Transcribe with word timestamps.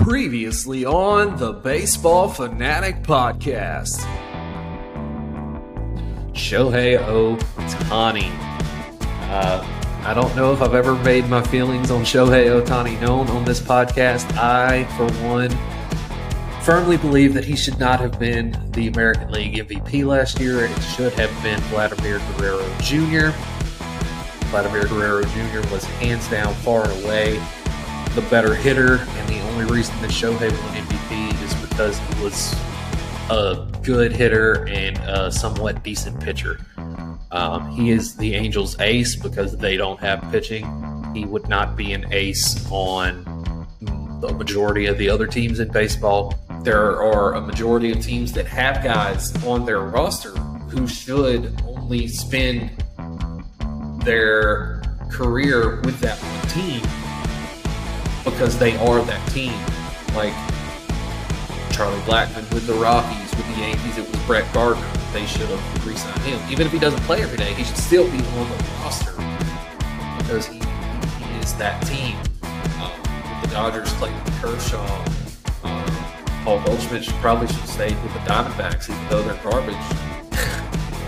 Previously 0.00 0.86
on 0.86 1.36
the 1.36 1.52
Baseball 1.52 2.26
Fanatic 2.26 3.02
Podcast. 3.02 3.98
Shohei 6.32 6.98
Ohtani. 6.98 8.30
Uh, 9.28 9.62
I 10.02 10.14
don't 10.14 10.34
know 10.34 10.54
if 10.54 10.62
I've 10.62 10.74
ever 10.74 10.94
made 10.94 11.28
my 11.28 11.42
feelings 11.42 11.90
on 11.90 12.02
Shohei 12.02 12.46
Ohtani 12.46 12.98
known 13.02 13.28
on 13.28 13.44
this 13.44 13.60
podcast. 13.60 14.34
I, 14.38 14.84
for 14.96 15.06
one, 15.28 15.50
firmly 16.62 16.96
believe 16.96 17.34
that 17.34 17.44
he 17.44 17.54
should 17.54 17.78
not 17.78 18.00
have 18.00 18.18
been 18.18 18.58
the 18.72 18.88
American 18.88 19.30
League 19.30 19.68
MVP 19.68 20.06
last 20.06 20.40
year. 20.40 20.64
It 20.64 20.80
should 20.80 21.12
have 21.12 21.42
been 21.42 21.60
Vladimir 21.64 22.22
Guerrero 22.38 22.66
Jr. 22.80 23.36
Vladimir 24.46 24.86
Guerrero 24.86 25.24
Jr. 25.24 25.70
was 25.70 25.84
hands 25.84 26.26
down, 26.30 26.54
far 26.54 26.90
away 27.02 27.38
the 28.14 28.22
better 28.22 28.54
hitter, 28.54 28.96
and 28.96 29.28
the 29.28 29.39
only 29.60 29.74
reason 29.74 30.00
that 30.00 30.10
Shohei 30.10 30.50
won 30.50 30.74
MVP 30.86 31.42
is 31.44 31.68
because 31.68 31.98
he 31.98 32.24
was 32.24 32.54
a 33.30 33.66
good 33.82 34.10
hitter 34.10 34.66
and 34.68 34.96
a 34.98 35.30
somewhat 35.30 35.82
decent 35.82 36.18
pitcher. 36.20 36.60
Um, 37.30 37.70
he 37.70 37.90
is 37.90 38.16
the 38.16 38.34
Angels' 38.34 38.78
ace 38.80 39.16
because 39.16 39.56
they 39.56 39.76
don't 39.76 40.00
have 40.00 40.22
pitching. 40.30 40.64
He 41.14 41.26
would 41.26 41.48
not 41.48 41.76
be 41.76 41.92
an 41.92 42.10
ace 42.10 42.66
on 42.70 43.24
the 44.20 44.32
majority 44.32 44.86
of 44.86 44.96
the 44.96 45.10
other 45.10 45.26
teams 45.26 45.60
in 45.60 45.70
baseball. 45.70 46.34
There 46.62 47.02
are 47.02 47.34
a 47.34 47.40
majority 47.40 47.92
of 47.92 48.00
teams 48.00 48.32
that 48.32 48.46
have 48.46 48.82
guys 48.82 49.44
on 49.44 49.66
their 49.66 49.80
roster 49.80 50.30
who 50.70 50.86
should 50.86 51.60
only 51.66 52.08
spend 52.08 52.70
their 54.04 54.80
career 55.10 55.82
with 55.82 56.00
that 56.00 56.18
team 56.48 56.82
because 58.24 58.58
they 58.58 58.76
are 58.76 59.02
that 59.02 59.28
team. 59.30 59.54
Like 60.14 60.34
Charlie 61.72 62.00
Blackmon 62.00 62.52
with 62.52 62.66
the 62.66 62.74
Rockies, 62.74 63.30
with 63.36 63.46
the 63.54 63.60
Yankees, 63.60 63.98
it 63.98 64.06
was 64.06 64.26
Brett 64.26 64.52
Gardner. 64.52 64.86
They 65.12 65.26
should 65.26 65.48
have 65.48 65.86
re-signed 65.86 66.20
him. 66.22 66.40
Even 66.50 66.66
if 66.66 66.72
he 66.72 66.78
doesn't 66.78 67.00
play 67.02 67.22
every 67.22 67.38
day, 67.38 67.52
he 67.54 67.64
should 67.64 67.76
still 67.76 68.04
be 68.04 68.18
on 68.18 68.48
the 68.48 68.64
roster 68.80 69.12
because 70.18 70.46
he, 70.46 70.58
he 70.58 71.38
is 71.40 71.54
that 71.54 71.80
team. 71.86 72.16
Um, 72.80 72.92
the 73.42 73.48
Dodgers 73.48 73.92
played 73.94 74.14
with 74.24 74.34
Kershaw. 74.40 75.04
Um, 75.64 75.84
Paul 76.44 76.62
Goldschmidt 76.64 77.04
should, 77.04 77.14
probably 77.14 77.48
should 77.48 77.56
have 77.56 77.68
stayed 77.70 78.02
with 78.02 78.12
the 78.12 78.20
Diamondbacks, 78.20 78.90
even 78.90 79.08
though 79.08 79.22
they're 79.22 79.42
garbage. 79.42 79.74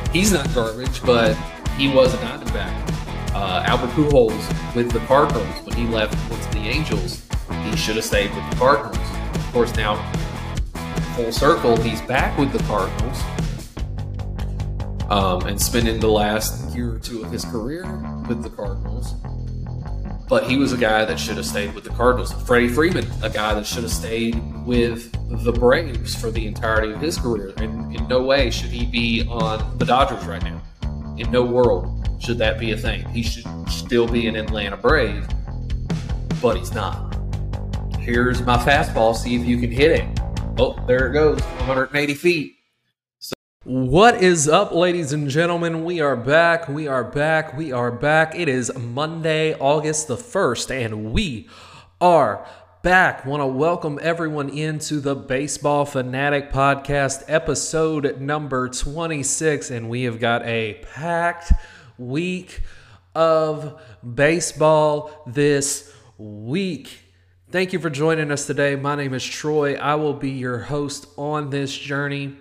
He's 0.13 0.33
not 0.33 0.53
garbage, 0.55 1.03
but 1.03 1.35
he 1.77 1.93
was 1.93 2.13
a 2.15 2.17
Diamondback. 2.19 2.92
Uh, 3.35 3.63
Albert 3.67 3.91
Pujols 3.91 4.75
with 4.75 4.91
the 4.91 5.01
Cardinals 5.01 5.65
when 5.65 5.77
he 5.77 5.87
left 5.87 6.15
went 6.31 6.43
to 6.43 6.51
the 6.51 6.69
Angels. 6.69 7.23
He 7.65 7.77
should 7.77 7.97
have 7.97 8.05
stayed 8.05 8.35
with 8.35 8.51
the 8.51 8.57
Cardinals. 8.57 8.99
Of 9.35 9.53
course, 9.53 9.75
now 9.77 9.97
full 11.17 11.33
circle, 11.33 11.77
he's 11.77 12.01
back 12.03 12.37
with 12.39 12.53
the 12.53 12.63
Cardinals 12.65 13.23
um, 15.11 15.47
and 15.47 15.61
spending 15.61 16.01
the 16.01 16.09
last 16.09 16.75
year 16.75 16.95
or 16.95 16.99
two 16.99 17.23
of 17.23 17.31
his 17.31 17.45
career 17.45 17.85
with 18.29 18.43
the 18.43 18.49
Cardinals. 18.49 19.15
But 20.29 20.45
he 20.45 20.57
was 20.57 20.73
a 20.73 20.79
guy 20.79 21.05
that 21.05 21.21
should 21.21 21.37
have 21.37 21.45
stayed 21.45 21.75
with 21.75 21.85
the 21.85 21.91
Cardinals. 21.91 22.33
Freddie 22.47 22.69
Freeman, 22.69 23.07
a 23.23 23.29
guy 23.29 23.53
that 23.53 23.67
should 23.67 23.83
have 23.83 23.93
stayed 23.93 24.41
with 24.65 25.13
the 25.45 25.53
Braves 25.53 26.15
for 26.15 26.31
the 26.31 26.47
entirety 26.47 26.95
of 26.95 27.01
his 27.01 27.19
career. 27.19 27.53
And 27.59 27.95
in 27.95 28.09
no 28.09 28.23
way 28.23 28.51
should 28.51 28.71
he 28.71 28.87
be 28.87 29.27
on 29.29 29.77
the 29.77 29.85
Dodgers 29.85 30.25
right 30.25 30.43
now. 30.43 30.63
In 31.19 31.31
no 31.31 31.43
world 31.45 32.02
should 32.23 32.39
that 32.39 32.59
be 32.59 32.71
a 32.71 32.77
thing. 32.77 33.05
He 33.09 33.23
should 33.23 33.45
still 33.69 34.07
be 34.07 34.29
an 34.29 34.37
Atlanta 34.37 34.77
Brave, 34.77 35.27
but 36.41 36.57
he's 36.57 36.73
not. 36.73 37.17
Here's 37.99 38.41
my 38.43 38.57
fastball. 38.57 39.17
See 39.17 39.35
if 39.35 39.45
you 39.45 39.59
can 39.59 39.73
hit 39.73 39.91
it. 39.91 40.21
Oh, 40.57 40.79
there 40.87 41.09
it 41.09 41.15
goes. 41.15 41.41
180 41.41 42.15
feet. 42.15 42.55
So- 43.19 43.35
what 43.65 44.23
is 44.23 44.49
up, 44.49 44.73
ladies 44.73 45.13
and 45.13 45.29
gentlemen? 45.29 45.85
We 45.85 46.01
are 46.01 46.15
back. 46.15 46.69
We 46.69 46.87
are 46.87 47.03
back. 47.03 47.57
We 47.57 47.73
are 47.73 47.91
back. 47.91 48.39
It 48.39 48.49
is 48.49 48.73
Monday, 48.79 49.55
August 49.55 50.07
the 50.07 50.17
1st, 50.17 50.71
and 50.71 51.13
we 51.13 51.49
are 52.01 52.47
back. 52.85 53.27
Want 53.27 53.41
to 53.41 53.47
welcome 53.47 53.99
everyone 54.01 54.49
into 54.49 55.01
the 55.01 55.17
Baseball 55.17 55.85
Fanatic 55.85 56.53
Podcast, 56.53 57.25
episode 57.27 58.21
number 58.21 58.69
26. 58.69 59.71
And 59.73 59.89
we 59.89 60.05
have 60.05 60.21
got 60.21 60.47
a 60.47 60.75
packed 60.93 61.53
week 61.99 62.61
of 63.15 63.81
baseball 64.15 65.11
this 65.27 65.93
week. 66.19 66.99
Thank 67.51 67.73
you 67.73 67.79
for 67.79 67.91
joining 67.91 68.31
us 68.31 68.47
today. 68.47 68.77
My 68.77 68.95
name 68.95 69.13
is 69.13 69.25
Troy. 69.25 69.75
I 69.75 69.97
will 69.97 70.15
be 70.15 70.31
your 70.31 70.59
host 70.59 71.07
on 71.19 71.51
this 71.51 71.77
journey. 71.77 72.37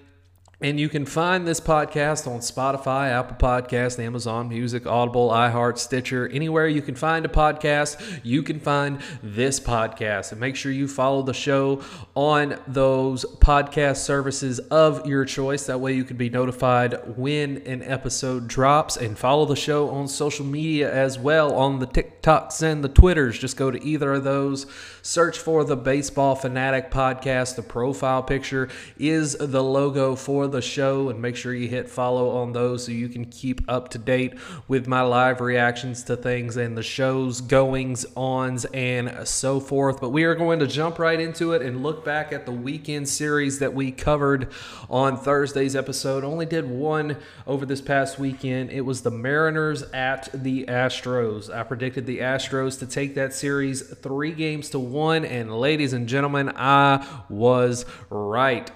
And 0.63 0.79
you 0.79 0.89
can 0.89 1.07
find 1.07 1.47
this 1.47 1.59
podcast 1.59 2.27
on 2.27 2.39
Spotify, 2.39 3.09
Apple 3.09 3.35
Podcast, 3.37 3.97
Amazon 3.97 4.47
Music, 4.47 4.85
Audible, 4.85 5.29
iHeart, 5.29 5.79
Stitcher, 5.79 6.27
anywhere 6.27 6.67
you 6.67 6.83
can 6.83 6.93
find 6.93 7.25
a 7.25 7.29
podcast, 7.29 8.19
you 8.21 8.43
can 8.43 8.59
find 8.59 8.99
this 9.23 9.59
podcast. 9.59 10.31
And 10.31 10.39
make 10.39 10.55
sure 10.55 10.71
you 10.71 10.87
follow 10.87 11.23
the 11.23 11.33
show 11.33 11.81
on 12.13 12.59
those 12.67 13.25
podcast 13.37 13.97
services 13.97 14.59
of 14.59 15.07
your 15.07 15.25
choice. 15.25 15.65
That 15.65 15.79
way 15.79 15.93
you 15.93 16.03
can 16.03 16.17
be 16.17 16.29
notified 16.29 17.17
when 17.17 17.57
an 17.65 17.81
episode 17.81 18.47
drops 18.47 18.97
and 18.97 19.17
follow 19.17 19.47
the 19.47 19.55
show 19.55 19.89
on 19.89 20.07
social 20.07 20.45
media 20.45 20.93
as 20.93 21.17
well 21.17 21.55
on 21.55 21.79
the 21.79 21.87
TikToks 21.87 22.61
and 22.61 22.83
the 22.83 22.89
Twitters. 22.89 23.39
Just 23.39 23.57
go 23.57 23.71
to 23.71 23.83
either 23.83 24.13
of 24.13 24.23
those, 24.23 24.67
search 25.01 25.37
for 25.37 25.63
the 25.63 25.75
Baseball 25.75 26.35
Fanatic 26.35 26.91
podcast. 26.91 27.55
The 27.55 27.63
profile 27.63 28.21
picture 28.21 28.69
is 28.97 29.35
the 29.39 29.63
logo 29.63 30.15
for 30.15 30.47
the 30.47 30.61
show 30.61 31.09
and 31.09 31.21
make 31.21 31.35
sure 31.35 31.53
you 31.53 31.67
hit 31.67 31.89
follow 31.89 32.37
on 32.37 32.53
those 32.53 32.85
so 32.85 32.91
you 32.91 33.09
can 33.09 33.25
keep 33.25 33.61
up 33.67 33.89
to 33.89 33.97
date 33.97 34.35
with 34.67 34.87
my 34.87 35.01
live 35.01 35.41
reactions 35.41 36.03
to 36.03 36.15
things 36.15 36.57
and 36.57 36.77
the 36.77 36.83
show's 36.83 37.41
goings 37.41 38.05
ons 38.15 38.65
and 38.65 39.27
so 39.27 39.59
forth. 39.59 39.99
But 39.99 40.09
we 40.09 40.23
are 40.23 40.35
going 40.35 40.59
to 40.59 40.67
jump 40.67 40.99
right 40.99 41.19
into 41.19 41.53
it 41.53 41.61
and 41.61 41.83
look 41.83 42.05
back 42.05 42.31
at 42.31 42.45
the 42.45 42.51
weekend 42.51 43.09
series 43.09 43.59
that 43.59 43.73
we 43.73 43.91
covered 43.91 44.49
on 44.89 45.17
thursday's 45.17 45.75
episode. 45.75 46.23
Only 46.23 46.45
did 46.45 46.69
one 46.69 47.17
over 47.47 47.65
this 47.65 47.81
past 47.81 48.19
weekend. 48.19 48.69
It 48.71 48.81
was 48.81 49.01
the 49.01 49.11
mariners 49.11 49.83
at 49.93 50.29
the 50.33 50.65
astros. 50.65 51.53
I 51.53 51.63
predicted 51.63 52.05
the 52.05 52.19
astros 52.19 52.77
to 52.79 52.85
take 52.85 53.15
that 53.15 53.33
series 53.33 53.81
three 53.81 54.31
games 54.31 54.69
to 54.69 54.90
one 54.91 55.25
and 55.25 55.51
ladies 55.51 55.93
and 55.93 56.07
gentlemen 56.07 56.51
i 56.55 57.05
was 57.29 57.85
right 58.09 58.71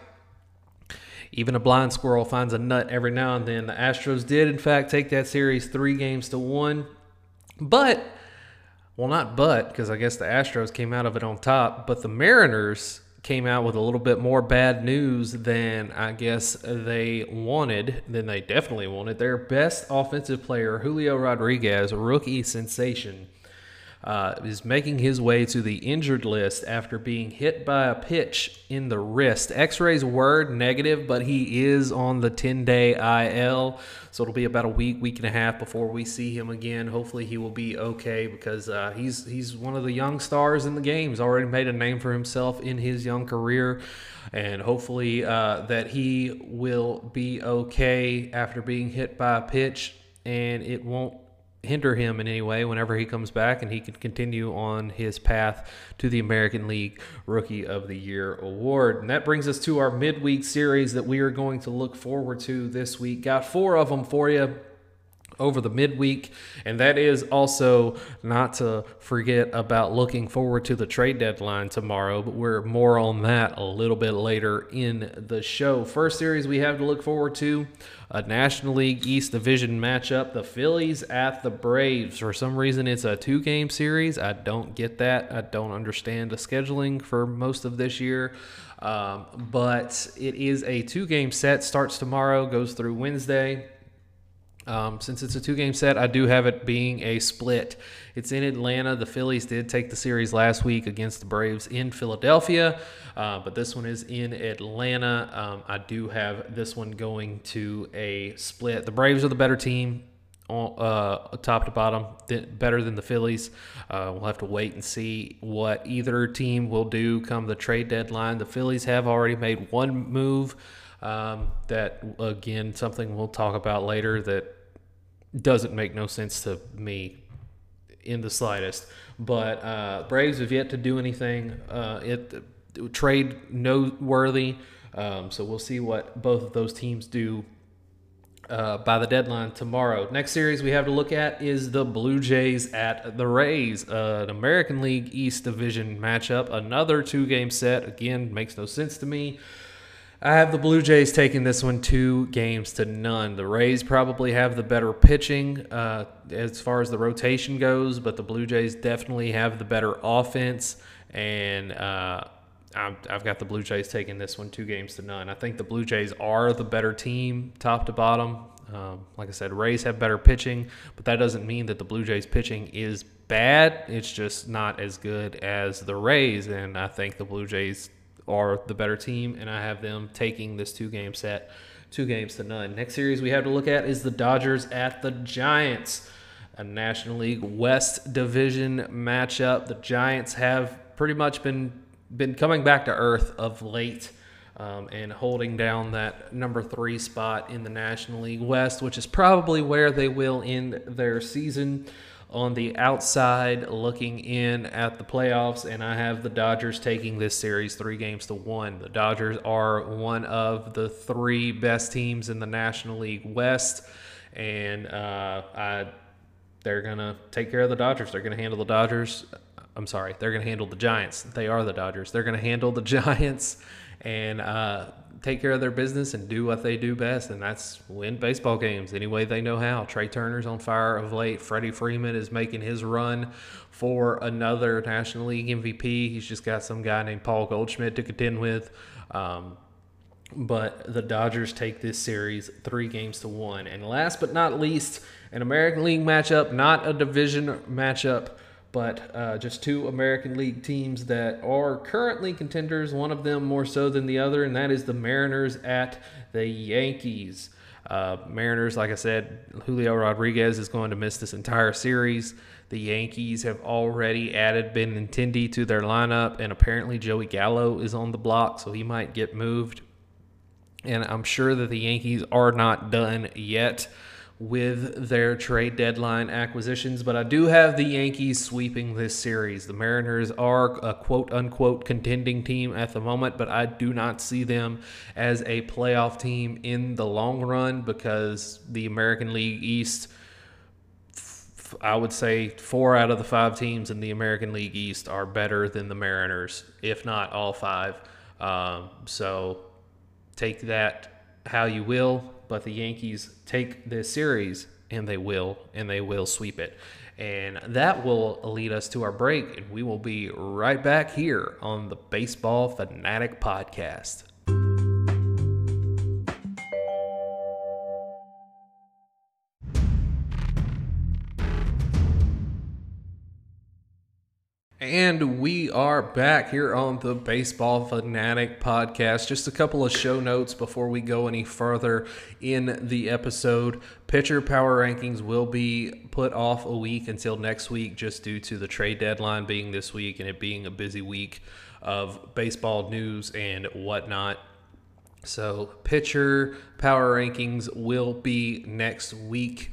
even 1.36 1.54
a 1.54 1.60
blind 1.60 1.92
squirrel 1.92 2.24
finds 2.24 2.54
a 2.54 2.58
nut 2.58 2.90
every 2.90 3.12
now 3.12 3.36
and 3.36 3.46
then. 3.46 3.68
The 3.68 3.74
Astros 3.74 4.26
did, 4.26 4.48
in 4.48 4.58
fact, 4.58 4.90
take 4.90 5.10
that 5.10 5.28
series 5.28 5.68
three 5.68 5.98
games 5.98 6.30
to 6.30 6.40
one. 6.40 6.88
But, 7.60 8.02
well, 8.96 9.10
not 9.10 9.36
but, 9.36 9.68
because 9.68 9.90
I 9.90 9.98
guess 9.98 10.16
the 10.16 10.26
Astros 10.26 10.74
came 10.74 10.94
out 10.94 11.06
of 11.06 11.18
it 11.18 11.24
on 11.24 11.38
top, 11.38 11.88
but 11.88 12.02
the 12.02 12.08
Mariners 12.08 13.02
came 13.22 13.46
out 13.46 13.66
with 13.66 13.76
a 13.76 13.82
little 13.82 14.00
bit 14.00 14.20
more 14.20 14.42
bad 14.42 14.86
news 14.86 15.34
than 15.34 15.92
I 15.92 16.14
guess 16.14 16.56
they 16.64 17.26
wanted, 17.30 18.04
than 18.08 18.28
they 18.28 18.40
definitely 18.40 18.88
wanted. 18.88 19.20
Their 19.20 19.38
best 19.38 19.88
offensive 19.90 20.44
player, 20.44 20.80
Julio 20.80 21.18
Rodriguez, 21.18 21.92
rookie 21.92 22.44
sensation, 22.44 23.28
uh, 24.06 24.36
is 24.44 24.64
making 24.64 25.00
his 25.00 25.20
way 25.20 25.46
to 25.48 25.64
the 25.64 25.78
injured 25.78 26.26
list 26.26 26.64
after 26.68 27.00
being 27.00 27.32
hit 27.32 27.66
by 27.66 27.88
a 27.88 27.96
pitch 27.96 28.62
in 28.70 28.88
the 28.88 29.00
wrist. 29.00 29.52
X 29.54 29.80
rays 29.80 30.06
were 30.06 30.48
negative, 30.48 31.08
but 31.08 31.24
he 31.24 31.66
is 31.66 31.92
on 31.92 32.22
the 32.22 32.30
10 32.30 32.66
day 32.66 32.94
IL. 32.94 33.80
So 34.12 34.24
it'll 34.24 34.34
be 34.34 34.46
about 34.46 34.64
a 34.64 34.70
week, 34.70 35.02
week 35.02 35.18
and 35.18 35.26
a 35.26 35.32
half 35.32 35.58
before 35.58 35.88
we 35.88 36.06
see 36.06 36.38
him 36.38 36.52
again. 36.52 36.88
Hopefully, 36.88 37.26
he 37.26 37.38
will 37.38 37.50
be 37.50 37.78
okay 37.78 38.28
because 38.28 38.70
uh, 38.70 38.94
he's 38.96 39.26
he's 39.26 39.58
one 39.58 39.76
of 39.76 39.84
the 39.84 39.92
young 39.92 40.20
stars 40.20 40.66
in 40.66 40.76
the 40.76 40.82
game. 40.82 41.10
He's 41.10 41.20
already 41.20 41.48
made 41.48 41.68
a 41.68 41.74
name 41.74 42.00
for 42.00 42.14
himself 42.14 42.62
in 42.62 42.78
his 42.78 43.04
young 43.04 43.26
career, 43.26 43.82
and 44.32 44.62
hopefully 44.62 45.26
uh, 45.26 45.62
that 45.68 45.88
he 45.88 46.40
will 46.46 47.10
be 47.12 47.42
okay 47.42 48.30
after 48.32 48.62
being 48.62 48.92
hit 48.92 49.18
by 49.18 49.38
a 49.38 49.42
pitch, 49.42 49.96
and 50.24 50.64
it 50.64 50.86
won't 50.86 51.16
hinder 51.66 51.96
him 51.96 52.20
in 52.20 52.28
any 52.28 52.42
way 52.42 52.64
whenever 52.66 52.96
he 52.96 53.06
comes 53.06 53.32
back 53.32 53.62
and 53.62 53.72
he 53.72 53.82
can 53.82 53.96
continue 53.96 54.56
on 54.56 54.90
his 54.90 55.20
path 55.20 55.70
to 55.98 56.10
the 56.10 56.20
American 56.20 56.68
League 56.68 57.02
Rookie 57.26 57.66
of 57.66 57.88
the 57.88 57.98
Year 57.98 58.36
award. 58.36 59.02
And 59.02 59.10
that 59.10 59.26
brings 59.26 59.48
us 59.48 59.60
to 59.62 59.80
our 59.80 59.92
midweek 59.92 60.44
series 60.44 60.94
that 60.94 61.06
we 61.06 61.20
are 61.20 61.32
going 61.32 61.60
to 61.62 61.70
look 61.70 61.96
forward 61.96 62.40
to 62.42 62.68
this 62.68 63.00
week. 63.00 63.22
Got 63.22 63.46
four 63.46 63.76
of 63.76 63.90
them 63.90 64.04
for 64.04 64.30
you. 64.30 64.56
Over 65.40 65.62
the 65.62 65.70
midweek. 65.70 66.32
And 66.64 66.80
that 66.80 66.98
is 66.98 67.24
also 67.24 67.98
not 68.24 68.54
to 68.56 68.86
forget 69.00 69.50
about 69.54 69.94
looking 69.94 70.28
forward 70.28 70.66
to 70.66 70.76
the 70.76 70.86
trade 70.86 71.20
deadline 71.20 71.70
tomorrow, 71.70 72.22
but 72.22 72.34
we're 72.34 72.62
more 72.62 72.98
on 72.98 73.22
that 73.24 73.58
a 73.58 73.64
little 73.64 73.96
bit 73.96 74.14
later 74.14 74.68
in 74.72 75.26
the 75.28 75.42
show. 75.42 75.84
First 75.84 76.20
series 76.20 76.48
we 76.48 76.60
have 76.60 76.78
to 76.78 76.86
look 76.86 77.04
forward 77.04 77.36
to 77.36 77.68
a 78.10 78.22
National 78.22 78.76
League 78.76 79.06
East 79.06 79.32
Division 79.32 79.80
matchup 79.82 80.34
the 80.34 80.44
Phillies 80.44 81.04
at 81.04 81.44
the 81.44 81.50
Braves. 81.50 82.20
For 82.20 82.34
some 82.34 82.56
reason, 82.56 82.88
it's 82.88 83.04
a 83.04 83.16
two 83.16 83.42
game 83.42 83.70
series. 83.70 84.18
I 84.18 84.34
don't 84.34 84.76
get 84.76 85.00
that. 85.00 85.32
I 85.32 85.42
don't 85.42 85.72
understand 85.72 86.30
the 86.30 86.36
scheduling 86.36 87.02
for 87.02 87.26
most 87.26 87.66
of 87.66 87.78
this 87.78 88.00
year. 88.00 88.34
Um, 88.80 89.26
but 89.52 90.08
it 90.16 90.36
is 90.36 90.64
a 90.64 90.84
two 90.84 91.08
game 91.08 91.32
set, 91.32 91.64
starts 91.64 91.98
tomorrow, 91.98 92.46
goes 92.46 92.74
through 92.74 92.94
Wednesday. 92.94 93.68
Um, 94.68 95.00
since 95.00 95.22
it's 95.22 95.36
a 95.36 95.42
two 95.42 95.56
game 95.56 95.74
set, 95.74 95.98
I 95.98 96.08
do 96.08 96.26
have 96.26 96.48
it 96.48 96.66
being 96.66 97.02
a 97.04 97.20
split. 97.20 97.76
It's 98.16 98.32
in 98.32 98.44
Atlanta. 98.44 98.96
The 98.96 99.06
Phillies 99.06 99.46
did 99.46 99.70
take 99.70 99.90
the 99.90 99.96
series 99.96 100.34
last 100.34 100.66
week 100.66 100.88
against 100.88 101.20
the 101.20 101.26
Braves 101.26 101.68
in 101.68 101.92
Philadelphia, 101.92 102.80
uh, 103.16 103.40
but 103.40 103.54
this 103.54 103.76
one 103.76 103.86
is 103.86 104.04
in 104.04 104.34
Atlanta. 104.34 105.30
Um, 105.32 105.64
I 105.68 105.78
do 105.78 106.10
have 106.10 106.56
this 106.56 106.76
one 106.76 106.92
going 106.92 107.42
to 107.42 107.90
a 107.94 108.36
split. 108.38 108.86
The 108.86 108.92
Braves 108.92 109.24
are 109.24 109.30
the 109.30 109.36
better 109.36 109.56
team. 109.56 110.04
Uh, 110.48 111.38
top 111.38 111.66
to 111.66 111.72
bottom, 111.72 112.06
better 112.60 112.84
than 112.84 112.94
the 112.94 113.02
Phillies. 113.02 113.50
Uh, 113.90 114.12
we'll 114.14 114.26
have 114.26 114.38
to 114.38 114.46
wait 114.46 114.76
and 114.76 114.84
see 114.84 115.38
what 115.42 115.82
either 115.88 116.28
team 116.28 116.70
will 116.70 116.86
do 116.86 117.20
come 117.22 117.48
the 117.48 117.56
trade 117.56 117.88
deadline. 117.88 118.38
The 118.38 118.46
Phillies 118.46 118.84
have 118.84 119.08
already 119.08 119.36
made 119.36 119.72
one 119.72 120.12
move 120.12 120.56
um, 121.02 121.52
that, 121.68 122.04
again, 122.20 122.76
something 122.76 123.16
we'll 123.16 123.28
talk 123.28 123.56
about 123.56 123.86
later 123.86 124.22
that 124.22 124.55
doesn't 125.42 125.74
make 125.74 125.94
no 125.94 126.08
sense 126.08 126.44
to 126.44 126.60
me 126.76 127.18
in 128.04 128.22
the 128.22 128.30
slightest. 128.30 128.86
But 129.18 129.64
uh, 129.64 130.06
Braves 130.08 130.40
have 130.40 130.52
yet 130.52 130.70
to 130.72 130.78
do 130.78 131.00
anything. 131.00 131.52
Uh, 131.70 132.02
it 132.04 132.44
trade 132.94 133.52
noteworthy. 133.52 134.56
Um, 134.94 135.32
so 135.32 135.44
we'll 135.44 135.60
see 135.60 135.80
what 135.80 136.22
both 136.22 136.44
of 136.44 136.54
those 136.54 136.74
teams 136.74 137.08
do 137.08 137.46
uh, 138.50 138.78
by 138.80 139.00
the 139.00 139.08
deadline 139.08 139.52
tomorrow. 139.52 140.08
Next 140.12 140.32
series 140.32 140.62
we 140.62 140.72
have 140.72 140.86
to 140.86 140.92
look 140.92 141.12
at 141.12 141.42
is 141.42 141.72
the 141.72 141.84
Blue 141.84 142.20
Jays 142.20 142.72
at 142.74 143.18
the 143.18 143.28
Rays, 143.28 143.90
uh, 143.90 144.22
an 144.24 144.30
American 144.30 144.82
League 144.82 145.10
East 145.14 145.44
Division 145.44 146.00
matchup. 146.00 146.50
Another 146.52 147.02
two 147.02 147.26
game 147.26 147.50
set. 147.50 147.88
Again, 147.88 148.34
makes 148.34 148.58
no 148.58 148.66
sense 148.66 148.98
to 149.00 149.06
me. 149.06 149.40
I 150.22 150.34
have 150.36 150.52
the 150.52 150.58
Blue 150.58 150.82
Jays 150.82 151.12
taking 151.12 151.44
this 151.44 151.64
one 151.64 151.82
two 151.82 152.28
games 152.28 152.74
to 152.74 152.86
none. 152.86 153.36
The 153.36 153.46
Rays 153.46 153.84
probably 153.84 154.32
have 154.32 154.56
the 154.56 154.64
better 154.64 154.94
pitching 154.94 155.66
uh, 155.72 156.06
as 156.32 156.62
far 156.62 156.82
as 156.82 156.90
the 156.90 156.98
rotation 156.98 157.58
goes, 157.58 158.00
but 158.00 158.16
the 158.16 158.24
Blue 158.24 158.46
Jays 158.46 158.76
definitely 158.76 159.34
have 159.34 159.60
the 159.60 159.66
better 159.66 159.98
offense. 160.02 160.78
And 161.12 161.74
uh, 161.74 162.24
i 162.76 162.96
have 163.10 163.24
got 163.24 163.40
the 163.40 163.46
Blue 163.46 163.64
Jays 163.64 163.88
taking 163.88 164.18
this 164.18 164.38
one 164.38 164.50
two 164.50 164.66
games 164.66 164.96
to 164.96 165.02
none. 165.02 165.30
I 165.30 165.34
think 165.34 165.58
the 165.58 165.64
Blue 165.64 165.86
Jays 165.86 166.14
are 166.20 166.54
the 166.54 166.64
better 166.64 166.94
team, 166.94 167.54
top 167.60 167.86
to 167.88 167.92
bottom. 167.92 168.46
Um, 168.74 169.06
like 169.18 169.28
I 169.30 169.32
said, 169.32 169.54
Rays 169.54 169.84
have 169.84 170.00
better 170.00 170.18
pitching, 170.18 170.68
but 170.96 171.06
that 171.06 171.18
doesn't 171.18 171.46
mean 171.46 171.68
that 171.68 171.78
the 171.78 171.86
Blue 171.86 172.04
Jays 172.04 172.26
pitching 172.26 172.68
is 172.68 173.04
bad. 173.04 173.84
It's 173.88 174.12
just 174.12 174.48
not 174.48 174.80
as 174.80 174.98
good 174.98 175.36
as 175.38 175.82
the 175.82 175.96
Rays, 175.96 176.48
and 176.48 176.78
I 176.78 176.88
think 176.88 177.18
the 177.18 177.26
Blue 177.26 177.46
Jays 177.46 177.90
are 178.28 178.62
the 178.68 178.74
better 178.74 178.98
team, 178.98 179.38
and 179.40 179.50
I 179.50 179.62
have 179.62 179.82
them 179.82 180.10
taking 180.14 180.58
this 180.58 180.74
two 180.74 180.90
game 180.90 181.14
set, 181.14 181.52
two 181.92 182.06
games 182.06 182.36
to 182.36 182.44
none. 182.44 182.76
Next 182.76 182.96
series 182.96 183.22
we 183.22 183.30
have 183.30 183.44
to 183.44 183.50
look 183.50 183.68
at 183.68 183.86
is 183.86 184.04
the 184.04 184.12
Dodgers 184.12 184.66
at 184.68 185.02
the 185.02 185.12
Giants, 185.12 186.10
a 186.58 186.64
National 186.64 187.18
League 187.18 187.44
West 187.44 188.14
Division 188.14 188.88
matchup. 188.92 189.68
The 189.68 189.76
Giants 189.76 190.34
have 190.36 190.78
pretty 190.96 191.14
much 191.14 191.44
been 191.44 191.84
been 192.16 192.36
coming 192.36 192.64
back 192.64 192.86
to 192.86 192.92
earth 192.92 193.34
of 193.38 193.62
late. 193.62 194.12
Um, 194.58 194.88
and 194.94 195.12
holding 195.12 195.58
down 195.58 195.92
that 195.92 196.32
number 196.32 196.64
three 196.64 196.98
spot 196.98 197.50
in 197.50 197.66
the 197.66 197.70
National 197.70 198.22
League 198.22 198.40
West, 198.40 198.82
which 198.82 198.98
is 198.98 199.06
probably 199.06 199.62
where 199.62 199.92
they 199.92 200.08
will 200.08 200.42
end 200.46 200.82
their 200.88 201.20
season 201.20 201.88
on 202.30 202.54
the 202.54 202.76
outside 202.78 203.70
looking 203.70 204.20
in 204.20 204.66
at 204.68 204.98
the 204.98 205.04
playoffs, 205.04 205.66
and 205.66 205.84
I 205.84 205.96
have 205.96 206.24
the 206.24 206.30
Dodgers 206.30 206.80
taking 206.80 207.18
this 207.18 207.38
series 207.38 207.76
three 207.76 207.98
games 207.98 208.26
to 208.28 208.34
one. 208.34 208.80
The 208.80 208.90
Dodgers 208.90 209.38
are 209.46 209.84
one 209.84 210.26
of 210.26 210.74
the 210.74 210.90
three 210.90 211.52
best 211.52 211.92
teams 211.92 212.30
in 212.30 212.40
the 212.40 212.46
National 212.46 213.00
League 213.00 213.22
West, 213.26 213.88
and 214.34 214.88
uh, 214.88 215.44
I, 215.56 215.88
they're 216.64 216.82
going 216.82 216.98
to 216.98 217.16
take 217.32 217.52
care 217.52 217.62
of 217.62 217.70
the 217.70 217.76
Dodgers. 217.76 218.12
They're 218.12 218.22
going 218.22 218.36
to 218.36 218.42
handle 218.42 218.58
the 218.58 218.66
Dodgers. 218.66 219.26
I'm 219.76 219.88
sorry, 219.88 220.16
they're 220.20 220.32
going 220.32 220.44
to 220.44 220.50
handle 220.50 220.68
the 220.68 220.76
Giants. 220.76 221.24
They 221.24 221.48
are 221.48 221.64
the 221.64 221.74
Dodgers. 221.74 222.12
They're 222.12 222.24
going 222.24 222.38
to 222.38 222.42
handle 222.42 222.72
the 222.72 222.82
Giants, 222.96 223.58
and 224.02 224.42
uh, 224.42 224.88
take 225.22 225.42
care 225.42 225.52
of 225.52 225.62
their 225.62 225.72
business 225.72 226.14
and 226.14 226.28
do 226.28 226.46
what 226.46 226.64
they 226.64 226.78
do 226.78 226.96
best, 226.96 227.30
and 227.30 227.42
that's 227.42 227.82
win 227.88 228.18
baseball 228.18 228.58
games 228.58 228.94
any 228.94 229.08
way 229.08 229.26
they 229.26 229.42
know 229.42 229.58
how. 229.58 229.84
Trea 229.84 230.08
Turner's 230.08 230.46
on 230.46 230.60
fire 230.60 230.98
of 230.98 231.14
late. 231.14 231.42
Freddie 231.42 231.72
Freeman 231.72 232.16
is 232.16 232.32
making 232.32 232.62
his 232.62 232.84
run 232.84 233.32
for 233.72 234.20
another 234.22 234.82
National 234.82 235.28
League 235.28 235.48
MVP. 235.48 236.12
He's 236.12 236.26
just 236.26 236.44
got 236.44 236.64
some 236.64 236.82
guy 236.82 237.04
named 237.04 237.24
Paul 237.24 237.46
Goldschmidt 237.46 237.96
to 237.96 238.04
contend 238.04 238.40
with. 238.40 238.72
Um, 239.12 239.58
but 240.36 240.92
the 240.92 241.02
Dodgers 241.02 241.54
take 241.54 241.82
this 241.82 242.00
series 242.00 242.50
three 242.64 242.88
games 242.88 243.20
to 243.22 243.28
one. 243.28 243.68
And 243.68 243.88
last 243.88 244.20
but 244.20 244.34
not 244.34 244.60
least, 244.60 245.02
an 245.32 245.42
American 245.42 245.84
League 245.84 246.02
matchup, 246.02 246.52
not 246.52 246.88
a 246.88 246.94
division 246.94 247.60
matchup 247.70 248.32
but 248.76 249.10
uh, 249.16 249.38
just 249.38 249.64
two 249.64 249.88
American 249.88 250.36
League 250.36 250.62
teams 250.62 251.06
that 251.06 251.42
are 251.46 251.78
currently 251.78 252.34
contenders, 252.34 252.94
one 252.94 253.10
of 253.10 253.24
them 253.24 253.46
more 253.46 253.64
so 253.64 253.88
than 253.90 254.06
the 254.06 254.20
other, 254.20 254.44
and 254.44 254.54
that 254.54 254.70
is 254.70 254.84
the 254.84 254.94
Mariners 254.94 255.56
at 255.64 256.04
the 256.34 256.46
Yankees. 256.46 257.52
Uh, 257.90 258.18
Mariners, 258.28 258.76
like 258.76 258.92
I 258.92 258.96
said, 258.96 259.46
Julio 259.66 259.96
Rodriguez 259.96 260.60
is 260.60 260.68
going 260.68 260.90
to 260.90 260.98
miss 260.98 261.16
this 261.16 261.34
entire 261.34 261.72
series. 261.72 262.34
The 262.68 262.78
Yankees 262.78 263.44
have 263.44 263.62
already 263.62 264.36
added 264.36 264.74
Benintendi 264.74 265.50
to 265.54 265.64
their 265.64 265.80
lineup, 265.80 266.42
and 266.42 266.52
apparently 266.52 267.00
Joey 267.00 267.28
Gallo 267.28 267.80
is 267.80 267.94
on 267.94 268.12
the 268.12 268.18
block, 268.18 268.60
so 268.60 268.74
he 268.74 268.84
might 268.84 269.14
get 269.14 269.34
moved. 269.34 269.80
And 270.84 271.06
I'm 271.06 271.24
sure 271.24 271.56
that 271.56 271.70
the 271.70 271.80
Yankees 271.80 272.26
are 272.30 272.52
not 272.52 272.92
done 272.92 273.30
yet 273.36 273.88
with 274.38 275.08
their 275.08 275.36
trade 275.38 275.78
deadline 275.78 276.30
acquisitions, 276.30 277.04
but 277.04 277.16
I 277.16 277.24
do 277.24 277.46
have 277.46 277.78
the 277.78 277.84
Yankees 277.84 278.44
sweeping 278.44 278.96
this 278.96 279.18
series. 279.18 279.66
The 279.66 279.74
Mariners 279.74 280.30
are 280.32 280.78
a 280.86 280.94
quote 280.94 281.32
unquote 281.32 281.86
contending 281.86 282.44
team 282.44 282.76
at 282.76 282.92
the 282.92 283.00
moment, 283.00 283.38
but 283.38 283.48
I 283.48 283.66
do 283.66 283.94
not 283.94 284.20
see 284.20 284.44
them 284.44 284.82
as 285.16 285.42
a 285.44 285.62
playoff 285.64 286.20
team 286.20 286.60
in 286.64 286.96
the 286.96 287.06
long 287.06 287.42
run 287.42 287.84
because 287.84 288.60
the 288.70 288.86
American 288.86 289.32
League 289.34 289.64
East. 289.64 290.10
I 291.82 291.96
would 291.96 292.14
say 292.14 292.50
four 292.50 292.96
out 292.96 293.10
of 293.10 293.18
the 293.18 293.24
five 293.24 293.58
teams 293.58 293.90
in 293.90 294.00
the 294.00 294.12
American 294.12 294.54
League 294.54 294.76
East 294.76 295.10
are 295.10 295.26
better 295.26 295.68
than 295.68 295.90
the 295.90 295.96
Mariners, 295.96 296.64
if 296.84 297.06
not 297.06 297.34
all 297.34 297.54
five. 297.54 297.96
Um, 298.40 298.92
so 299.06 299.62
take 300.36 300.62
that 300.62 301.24
how 301.46 301.66
you 301.66 301.84
will 301.84 302.35
but 302.48 302.64
the 302.64 302.72
Yankees 302.72 303.30
take 303.46 303.90
this 303.90 304.12
series 304.12 304.68
and 304.92 305.08
they 305.08 305.18
will, 305.18 305.58
and 305.74 305.90
they 305.90 306.02
will 306.02 306.26
sweep 306.26 306.60
it. 306.60 306.78
And 307.18 307.60
that 307.68 308.06
will 308.06 308.40
lead 308.44 308.72
us 308.72 308.90
to 308.90 309.04
our 309.04 309.12
break, 309.12 309.58
and 309.58 309.72
we 309.72 309.84
will 309.84 310.00
be 310.00 310.30
right 310.30 310.82
back 310.82 311.12
here 311.14 311.58
on 311.62 311.90
the 311.90 311.96
Baseball 311.96 312.70
Fanatic 312.70 313.40
Podcast. 313.40 314.24
And 324.86 325.40
we 325.40 325.72
are 325.72 326.04
back 326.04 326.52
here 326.52 326.76
on 326.76 327.00
the 327.00 327.16
Baseball 327.16 327.86
Fanatic 327.86 328.60
podcast. 328.60 329.28
Just 329.28 329.48
a 329.48 329.52
couple 329.52 329.84
of 329.84 329.92
show 329.92 330.20
notes 330.20 330.54
before 330.54 330.90
we 330.90 331.02
go 331.02 331.28
any 331.28 331.44
further 331.44 332.06
in 332.40 332.78
the 332.88 333.10
episode. 333.10 333.82
Pitcher 334.06 334.42
power 334.42 334.86
rankings 334.86 335.22
will 335.22 335.48
be 335.48 336.08
put 336.12 336.34
off 336.34 336.68
a 336.68 336.78
week 336.78 337.08
until 337.08 337.36
next 337.36 337.72
week, 337.72 337.96
just 337.96 338.22
due 338.22 338.40
to 338.42 338.60
the 338.60 338.68
trade 338.68 339.00
deadline 339.00 339.46
being 339.46 339.72
this 339.72 339.92
week 339.92 340.20
and 340.20 340.30
it 340.30 340.40
being 340.40 340.68
a 340.68 340.72
busy 340.72 341.02
week 341.02 341.42
of 341.82 342.36
baseball 342.36 342.92
news 342.92 343.32
and 343.32 343.66
whatnot. 343.74 344.38
So, 345.24 345.72
pitcher 345.84 346.58
power 346.78 347.16
rankings 347.16 347.76
will 347.76 348.14
be 348.14 348.64
next 348.68 349.16
week 349.16 349.72